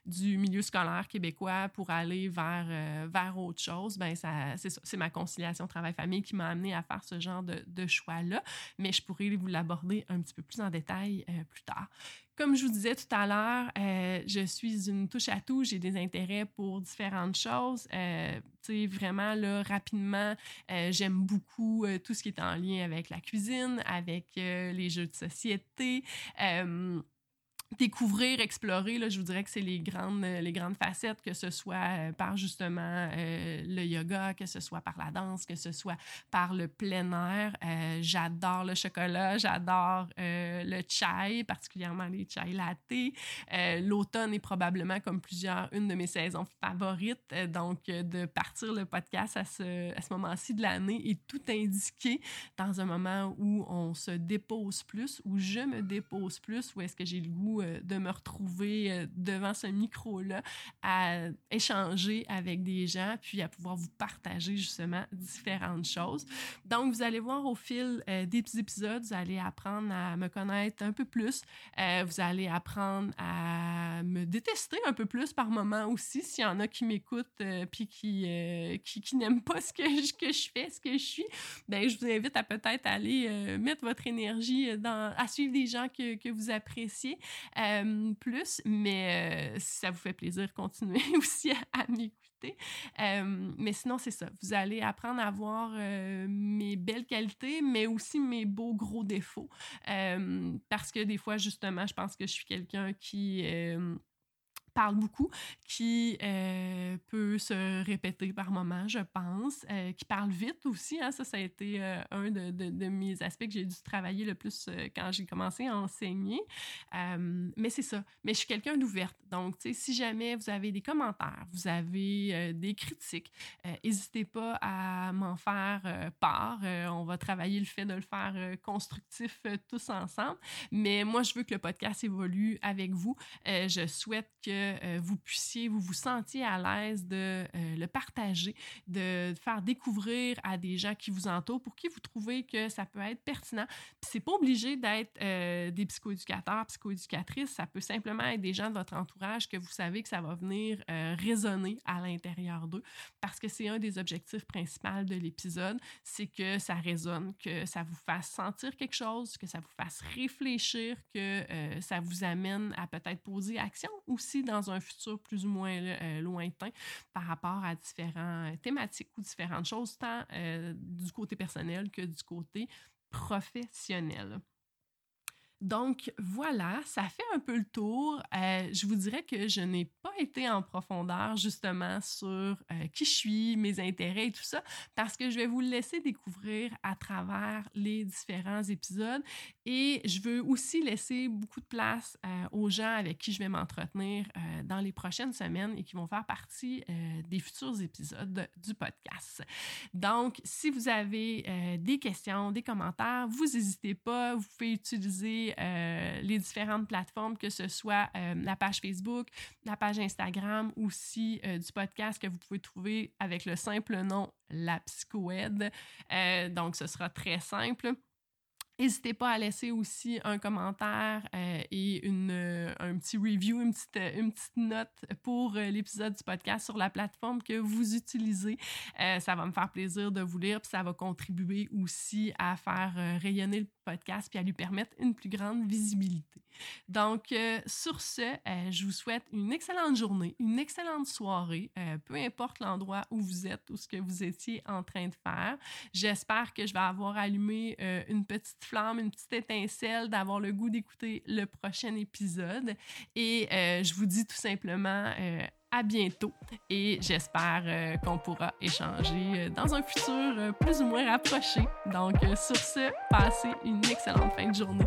du 0.06 0.38
milieu 0.38 0.62
scolaire 0.62 1.06
québécois 1.08 1.68
pour 1.68 1.90
aller 1.90 2.28
vers, 2.28 2.66
vers 3.08 3.38
autre 3.38 3.60
chose. 3.60 3.98
Ben, 3.98 4.14
c'est 4.56 4.96
ma 4.96 5.10
conciliation 5.10 5.66
travail-famille 5.66 6.22
qui 6.22 6.36
m'a 6.36 6.48
amené 6.48 6.74
à 6.74 6.82
faire 6.82 7.04
ce 7.04 7.20
genre 7.20 7.31
de, 7.40 7.86
choix-là, 7.86 8.42
mais 8.78 8.92
je 8.92 9.02
pourrais 9.02 9.30
vous 9.36 9.46
l'aborder 9.46 10.04
un 10.08 10.20
petit 10.20 10.34
peu 10.34 10.42
plus 10.42 10.60
en 10.60 10.70
détail 10.70 11.24
euh, 11.28 11.44
plus 11.50 11.62
tard. 11.62 11.88
Comme 12.36 12.56
je 12.56 12.64
vous 12.64 12.72
disais 12.72 12.94
tout 12.94 13.14
à 13.14 13.26
l'heure, 13.26 13.70
euh, 13.78 14.22
je 14.26 14.44
suis 14.46 14.88
une 14.88 15.08
touche 15.08 15.28
à 15.28 15.40
tout, 15.40 15.64
j'ai 15.64 15.78
des 15.78 15.96
intérêts 15.96 16.46
pour 16.46 16.80
différentes 16.80 17.36
choses. 17.36 17.86
Euh, 17.92 18.40
tu 18.62 18.72
sais, 18.72 18.86
vraiment, 18.86 19.34
là, 19.34 19.62
rapidement, 19.62 20.34
j'aime 20.90 21.24
beaucoup 21.24 21.86
tout 22.02 22.14
ce 22.14 22.22
qui 22.22 22.30
est 22.30 22.40
en 22.40 22.56
lien 22.56 22.84
avec 22.84 23.10
la 23.10 23.20
cuisine, 23.20 23.82
avec 23.84 24.26
les 24.36 24.88
jeux 24.88 25.06
de 25.06 25.14
société 25.14 26.04
découvrir, 27.78 28.40
explorer, 28.40 28.98
là, 28.98 29.08
je 29.08 29.18
vous 29.18 29.24
dirais 29.24 29.44
que 29.44 29.50
c'est 29.50 29.60
les 29.60 29.80
grandes, 29.80 30.24
euh, 30.24 30.40
les 30.40 30.52
grandes 30.52 30.76
facettes, 30.76 31.22
que 31.22 31.32
ce 31.32 31.50
soit 31.50 31.74
euh, 31.74 32.12
par 32.12 32.36
justement 32.36 33.08
euh, 33.12 33.62
le 33.66 33.84
yoga, 33.84 34.34
que 34.34 34.46
ce 34.46 34.60
soit 34.60 34.80
par 34.80 34.94
la 34.98 35.10
danse, 35.10 35.46
que 35.46 35.54
ce 35.54 35.72
soit 35.72 35.96
par 36.30 36.54
le 36.54 36.68
plein 36.68 37.12
air. 37.12 37.56
j'adore 38.00 38.64
le 38.64 38.74
chocolat, 38.74 39.38
j'adore 39.38 40.08
le 40.16 40.82
chai, 40.88 41.44
particulièrement 41.44 42.06
les 42.06 42.26
chai 42.28 42.52
latte. 42.52 43.82
L'automne 43.82 44.34
est 44.34 44.38
probablement, 44.38 45.00
comme 45.00 45.20
plusieurs, 45.20 45.68
une 45.72 45.88
de 45.88 45.94
mes 45.94 46.06
saisons 46.06 46.46
favorites. 46.60 47.34
donc, 47.48 47.84
de 47.86 48.26
partir 48.26 48.72
le 48.72 48.84
podcast 48.84 49.36
à 49.36 49.44
ce, 49.44 49.96
à 49.96 50.00
ce 50.00 50.12
moment-ci 50.12 50.54
de 50.54 50.62
l'année 50.62 51.10
est 51.10 51.26
tout 51.26 51.42
indiqué 51.48 52.20
dans 52.56 52.80
un 52.80 52.84
moment 52.84 53.34
où 53.38 53.64
on 53.68 53.94
se 53.94 54.12
dépose 54.12 54.82
plus, 54.82 55.20
où 55.24 55.38
je 55.38 55.60
me 55.60 55.82
dépose 55.82 56.38
plus, 56.38 56.74
où 56.74 56.80
est-ce 56.80 56.96
que 56.96 57.04
j'ai 57.04 57.20
le 57.20 57.30
goût 57.30 57.61
euh, 57.62 57.80
de 57.82 57.98
me 57.98 58.10
retrouver 58.10 58.92
euh, 58.92 59.06
devant 59.16 59.54
ce 59.54 59.66
micro-là 59.66 60.42
à 60.82 61.28
échanger 61.50 62.24
avec 62.28 62.62
des 62.62 62.86
gens, 62.86 63.16
puis 63.20 63.42
à 63.42 63.48
pouvoir 63.48 63.76
vous 63.76 63.88
partager 63.98 64.56
justement 64.56 65.04
différentes 65.12 65.86
choses. 65.86 66.26
Donc, 66.64 66.94
vous 66.94 67.02
allez 67.02 67.20
voir 67.20 67.44
au 67.46 67.54
fil 67.54 68.02
euh, 68.08 68.26
des 68.26 68.42
épisodes, 68.58 69.02
vous 69.02 69.14
allez 69.14 69.38
apprendre 69.38 69.92
à 69.92 70.16
me 70.16 70.28
connaître 70.28 70.82
un 70.82 70.92
peu 70.92 71.04
plus. 71.04 71.42
vous 71.76 72.20
allez 72.20 72.48
apprendre 72.48 73.12
à 73.18 74.02
me 74.02 74.24
détester 74.24 74.78
un 74.86 74.92
peu 74.92 75.06
plus 75.06 75.32
par 75.32 75.48
moment 75.48 75.86
aussi, 75.86 76.22
s'il 76.22 76.44
y 76.44 76.46
en 76.46 76.60
a 76.60 76.68
qui 76.68 76.84
m'écoutent 76.84 77.42
puis 77.70 77.86
qui, 77.86 78.26
qui, 78.84 79.00
qui 79.00 79.16
n'aiment 79.16 79.42
pas 79.42 79.60
ce 79.60 79.72
que 79.72 79.84
je, 79.84 80.12
que 80.12 80.32
je 80.32 80.48
fais, 80.52 80.70
ce 80.70 80.80
que 80.80 80.92
je 80.92 81.04
suis. 81.04 81.26
Ben, 81.68 81.88
je 81.88 81.98
vous 81.98 82.06
invite 82.06 82.36
à 82.36 82.42
peut-être 82.42 82.86
aller 82.86 83.58
mettre 83.58 83.84
votre 83.84 84.06
énergie 84.06 84.76
dans, 84.78 85.14
à 85.16 85.26
suivre 85.28 85.52
des 85.52 85.66
gens 85.66 85.88
que, 85.88 86.16
que 86.16 86.28
vous 86.28 86.50
appréciez. 86.50 87.18
Euh, 87.58 88.14
plus, 88.14 88.62
mais 88.64 89.54
euh, 89.54 89.58
si 89.58 89.78
ça 89.78 89.90
vous 89.90 89.98
fait 89.98 90.12
plaisir, 90.12 90.52
continuez 90.54 91.02
aussi 91.16 91.50
à, 91.72 91.86
m'écouter. 91.88 92.56
Euh, 93.00 93.52
mais 93.56 93.72
sinon, 93.72 93.98
c'est 93.98 94.10
ça. 94.10 94.28
Vous 94.42 94.52
allez 94.52 94.80
apprendre 94.80 95.20
à 95.20 95.30
voir 95.30 95.70
mes 96.28 96.76
belles 96.76 97.06
qualités, 97.06 97.62
mais 97.62 97.86
aussi 97.86 98.18
mes 98.18 98.44
beaux 98.44 98.74
gros 98.74 99.04
défauts. 99.04 99.48
parce 100.68 100.90
que 100.92 101.02
des 101.04 101.18
fois, 101.18 101.36
justement, 101.36 101.86
je 101.86 101.94
pense 101.94 102.16
que 102.16 102.26
je 102.26 102.32
suis 102.32 102.44
quelqu'un 102.44 102.92
qui 102.94 103.44
parle 104.72 104.96
beaucoup, 104.96 105.30
qui 105.66 106.18
euh, 106.22 106.96
peut 107.08 107.38
se 107.38 107.84
répéter 107.84 108.32
par 108.32 108.50
moments, 108.50 108.88
je 108.88 108.98
pense, 108.98 109.64
euh, 109.70 109.92
qui 109.92 110.04
parle 110.04 110.30
vite 110.30 110.64
aussi. 110.66 110.98
Hein, 111.00 111.12
ça, 111.12 111.24
ça 111.24 111.36
a 111.36 111.40
été 111.40 111.82
euh, 111.82 112.02
un 112.10 112.30
de, 112.30 112.50
de, 112.50 112.70
de, 112.70 112.88
mes 112.88 113.22
aspects 113.22 113.46
que 113.46 113.52
j'ai 113.52 113.64
dû 113.64 113.76
travailler 113.84 114.24
le 114.24 114.34
plus 114.34 114.68
quand 114.94 115.10
j'ai 115.12 115.26
commencé 115.26 115.66
à 115.66 115.76
enseigner. 115.76 116.40
mais 117.56 117.70
c'est 117.70 117.82
ça. 117.82 118.04
Mais 118.24 118.32
je 118.32 118.38
suis 118.38 118.46
quelqu'un 118.46 118.76
d'ouverte. 118.76 119.16
Donc, 119.30 119.56
si 119.72 119.94
jamais 119.94 120.36
vous 120.36 120.50
avez 120.50 120.72
des 120.72 120.82
commentaires, 120.82 121.46
vous 121.52 121.66
avez 121.66 122.52
des 122.52 122.74
critiques, 122.74 123.32
n'hésitez 123.84 124.24
pas 124.24 124.58
à 124.60 125.12
m'en 125.12 125.36
faire 125.36 126.10
part. 126.20 126.60
on 126.62 127.04
va 127.04 127.18
travailler 127.18 127.58
le 127.58 127.66
fait 127.66 127.84
de 127.84 127.94
le 127.94 128.02
faire 128.02 128.34
constructif 128.62 129.40
tous 129.68 129.88
ensemble. 129.88 130.38
Mais 130.70 131.04
moi, 131.04 131.22
je 131.22 131.34
veux 131.34 131.42
que 131.42 131.54
le 131.54 131.60
podcast 131.60 132.04
évolue 132.04 132.58
avec 132.62 132.92
vous. 132.92 133.16
je 133.46 133.86
souhaite 133.86 134.30
que 134.44 134.61
que 134.62 134.98
vous 134.98 135.16
puissiez, 135.16 135.68
vous 135.68 135.80
vous 135.80 135.92
sentiez 135.92 136.44
à 136.44 136.58
l'aise 136.58 137.06
de 137.06 137.46
le 137.54 137.86
partager, 137.86 138.54
de 138.86 139.34
faire 139.40 139.62
découvrir 139.62 140.38
à 140.42 140.56
des 140.56 140.78
gens 140.78 140.94
qui 140.94 141.10
vous 141.10 141.28
entourent 141.28 141.62
pour 141.62 141.74
qui 141.74 141.88
vous 141.88 142.00
trouvez 142.00 142.44
que 142.44 142.68
ça 142.68 142.84
peut 142.84 143.00
être 143.00 143.22
pertinent. 143.22 143.66
Puis 144.00 144.10
c'est 144.10 144.20
pas 144.20 144.32
obligé 144.32 144.76
d'être 144.76 145.18
des 145.18 145.86
psychoéducateurs, 145.86 146.66
psychoéducatrices, 146.66 147.50
ça 147.50 147.66
peut 147.66 147.80
simplement 147.80 148.24
être 148.24 148.40
des 148.40 148.52
gens 148.52 148.68
de 148.68 148.74
votre 148.74 148.94
entourage 148.94 149.48
que 149.48 149.56
vous 149.56 149.70
savez 149.70 150.02
que 150.02 150.08
ça 150.08 150.20
va 150.20 150.34
venir 150.34 150.82
résonner 150.88 151.78
à 151.84 152.00
l'intérieur 152.00 152.66
d'eux 152.68 152.82
parce 153.20 153.38
que 153.38 153.48
c'est 153.48 153.68
un 153.68 153.78
des 153.78 153.98
objectifs 153.98 154.44
principaux 154.44 155.02
de 155.04 155.14
l'épisode, 155.14 155.78
c'est 156.02 156.26
que 156.26 156.58
ça 156.58 156.74
résonne, 156.74 157.34
que 157.38 157.64
ça 157.66 157.82
vous 157.82 157.94
fasse 157.94 158.30
sentir 158.30 158.76
quelque 158.76 158.94
chose, 158.94 159.36
que 159.36 159.46
ça 159.46 159.60
vous 159.60 159.74
fasse 159.76 160.00
réfléchir, 160.14 160.96
que 161.14 161.18
euh, 161.50 161.80
ça 161.80 162.00
vous 162.00 162.24
amène 162.24 162.74
à 162.76 162.86
peut-être 162.86 163.22
poser 163.22 163.58
action 163.58 163.90
aussi 164.06 164.42
dans 164.42 164.51
un 164.52 164.80
futur 164.80 165.18
plus 165.20 165.44
ou 165.44 165.48
moins 165.48 165.72
euh, 165.72 166.20
lointain 166.20 166.70
par 167.12 167.24
rapport 167.24 167.64
à 167.64 167.74
différentes 167.74 168.60
thématiques 168.62 169.10
ou 169.16 169.22
différentes 169.22 169.66
choses, 169.66 169.96
tant 169.98 170.22
euh, 170.32 170.74
du 170.76 171.12
côté 171.12 171.36
personnel 171.36 171.90
que 171.90 172.02
du 172.02 172.22
côté 172.22 172.68
professionnel. 173.10 174.40
Donc 175.62 176.12
voilà, 176.18 176.80
ça 176.84 177.04
fait 177.04 177.22
un 177.32 177.38
peu 177.38 177.56
le 177.56 177.64
tour. 177.64 178.20
Euh, 178.34 178.68
je 178.72 178.84
vous 178.84 178.96
dirais 178.96 179.22
que 179.22 179.46
je 179.46 179.60
n'ai 179.60 179.84
pas 179.84 180.12
été 180.18 180.50
en 180.50 180.60
profondeur 180.60 181.36
justement 181.36 182.00
sur 182.00 182.28
euh, 182.28 182.56
qui 182.92 183.04
je 183.04 183.10
suis, 183.10 183.56
mes 183.56 183.78
intérêts 183.78 184.26
et 184.26 184.32
tout 184.32 184.42
ça, 184.42 184.64
parce 184.96 185.16
que 185.16 185.30
je 185.30 185.36
vais 185.36 185.46
vous 185.46 185.60
laisser 185.60 186.00
découvrir 186.00 186.76
à 186.82 186.96
travers 186.96 187.68
les 187.76 188.04
différents 188.04 188.64
épisodes. 188.64 189.22
Et 189.64 190.00
je 190.04 190.20
veux 190.20 190.42
aussi 190.42 190.82
laisser 190.82 191.28
beaucoup 191.28 191.60
de 191.60 191.66
place 191.66 192.18
euh, 192.26 192.48
aux 192.50 192.68
gens 192.68 192.96
avec 192.96 193.18
qui 193.18 193.32
je 193.32 193.38
vais 193.38 193.48
m'entretenir 193.48 194.26
dans 194.64 194.80
les 194.80 194.90
prochaines 194.90 195.32
semaines 195.32 195.78
et 195.78 195.84
qui 195.84 195.94
vont 195.94 196.08
faire 196.08 196.24
partie 196.24 196.84
des 197.28 197.38
futurs 197.38 197.80
épisodes 197.80 198.48
du 198.56 198.74
podcast. 198.74 199.44
Donc, 199.94 200.40
si 200.42 200.70
vous 200.70 200.88
avez 200.88 201.78
des 201.78 201.98
questions, 201.98 202.50
des 202.50 202.62
commentaires, 202.62 203.28
vous 203.28 203.44
n'hésitez 203.44 203.94
pas, 203.94 204.34
vous 204.34 204.46
pouvez 204.58 204.72
utiliser 204.72 205.51
euh, 205.58 206.20
les 206.22 206.38
différentes 206.38 206.88
plateformes, 206.88 207.36
que 207.36 207.50
ce 207.50 207.68
soit 207.68 208.08
euh, 208.16 208.34
la 208.36 208.56
page 208.56 208.80
Facebook, 208.80 209.28
la 209.64 209.76
page 209.76 209.98
Instagram, 209.98 210.72
aussi 210.76 211.40
euh, 211.44 211.58
du 211.58 211.72
podcast 211.72 212.20
que 212.20 212.26
vous 212.26 212.38
pouvez 212.38 212.60
trouver 212.60 213.14
avec 213.18 213.44
le 213.44 213.56
simple 213.56 214.00
nom 214.02 214.32
La 214.50 214.80
Psychoède. 214.80 215.70
donc, 216.50 216.76
ce 216.76 216.86
sera 216.86 217.08
très 217.08 217.40
simple. 217.40 217.94
N'hésitez 218.78 219.14
pas 219.14 219.30
à 219.30 219.38
laisser 219.38 219.70
aussi 219.70 220.18
un 220.24 220.38
commentaire 220.38 221.22
et 221.70 222.06
une, 222.06 222.30
un 222.78 222.98
petit 222.98 223.16
review, 223.16 223.60
une 223.60 223.72
petite, 223.72 223.98
une 224.16 224.32
petite 224.32 224.56
note 224.56 225.04
pour 225.22 225.52
l'épisode 225.52 226.14
du 226.14 226.24
podcast 226.24 226.64
sur 226.64 226.76
la 226.76 226.90
plateforme 226.90 227.42
que 227.42 227.58
vous 227.58 227.94
utilisez. 227.94 228.58
ça 228.98 229.34
va 229.34 229.46
me 229.46 229.52
faire 229.52 229.70
plaisir 229.70 230.10
de 230.10 230.22
vous 230.22 230.38
lire, 230.38 230.60
puis 230.60 230.70
ça 230.70 230.82
va 230.82 230.92
contribuer 230.92 231.68
aussi 231.72 232.32
à 232.38 232.56
faire 232.56 232.94
rayonner 233.20 233.60
le 233.60 233.68
podcast 233.84 234.28
puis 234.30 234.38
à 234.38 234.42
lui 234.42 234.52
permettre 234.52 234.96
une 234.98 235.14
plus 235.14 235.28
grande 235.28 235.66
visibilité. 235.68 236.40
Donc, 236.88 237.32
euh, 237.32 237.60
sur 237.66 238.00
ce, 238.00 238.22
euh, 238.22 238.70
je 238.70 238.84
vous 238.84 238.92
souhaite 238.92 239.24
une 239.32 239.52
excellente 239.52 239.96
journée, 239.96 240.34
une 240.38 240.58
excellente 240.58 241.06
soirée, 241.06 241.70
euh, 241.78 241.98
peu 242.04 242.14
importe 242.14 242.60
l'endroit 242.60 243.02
où 243.10 243.20
vous 243.20 243.46
êtes 243.46 243.68
ou 243.70 243.76
ce 243.76 243.88
que 243.88 243.96
vous 243.96 244.22
étiez 244.22 244.62
en 244.66 244.82
train 244.82 245.08
de 245.08 245.14
faire. 245.22 245.56
J'espère 245.92 246.52
que 246.52 246.66
je 246.66 246.72
vais 246.72 246.80
avoir 246.80 247.16
allumé 247.16 247.76
une 248.08 248.24
petite 248.24 248.64
flamme, 248.64 248.98
une 248.98 249.10
petite 249.10 249.32
étincelle, 249.32 250.08
d'avoir 250.08 250.40
le 250.40 250.52
goût 250.52 250.70
d'écouter 250.70 251.22
le 251.26 251.44
prochain 251.44 251.94
épisode. 251.96 252.74
Et 253.14 253.48
je 253.50 253.94
vous 253.94 254.06
dis 254.06 254.26
tout 254.26 254.36
simplement 254.36 255.12
à 255.70 255.82
bientôt 255.82 256.32
et 256.68 256.98
j'espère 257.00 257.98
qu'on 258.04 258.18
pourra 258.18 258.52
échanger 258.60 259.50
dans 259.50 259.74
un 259.74 259.82
futur 259.82 260.54
plus 260.60 260.80
ou 260.80 260.86
moins 260.86 261.10
rapproché. 261.10 261.60
Donc, 261.86 262.16
sur 262.36 262.56
ce, 262.56 262.90
passez 263.10 263.52
une 263.64 263.84
excellente 263.84 264.32
fin 264.36 264.48
de 264.48 264.54
journée. 264.54 264.86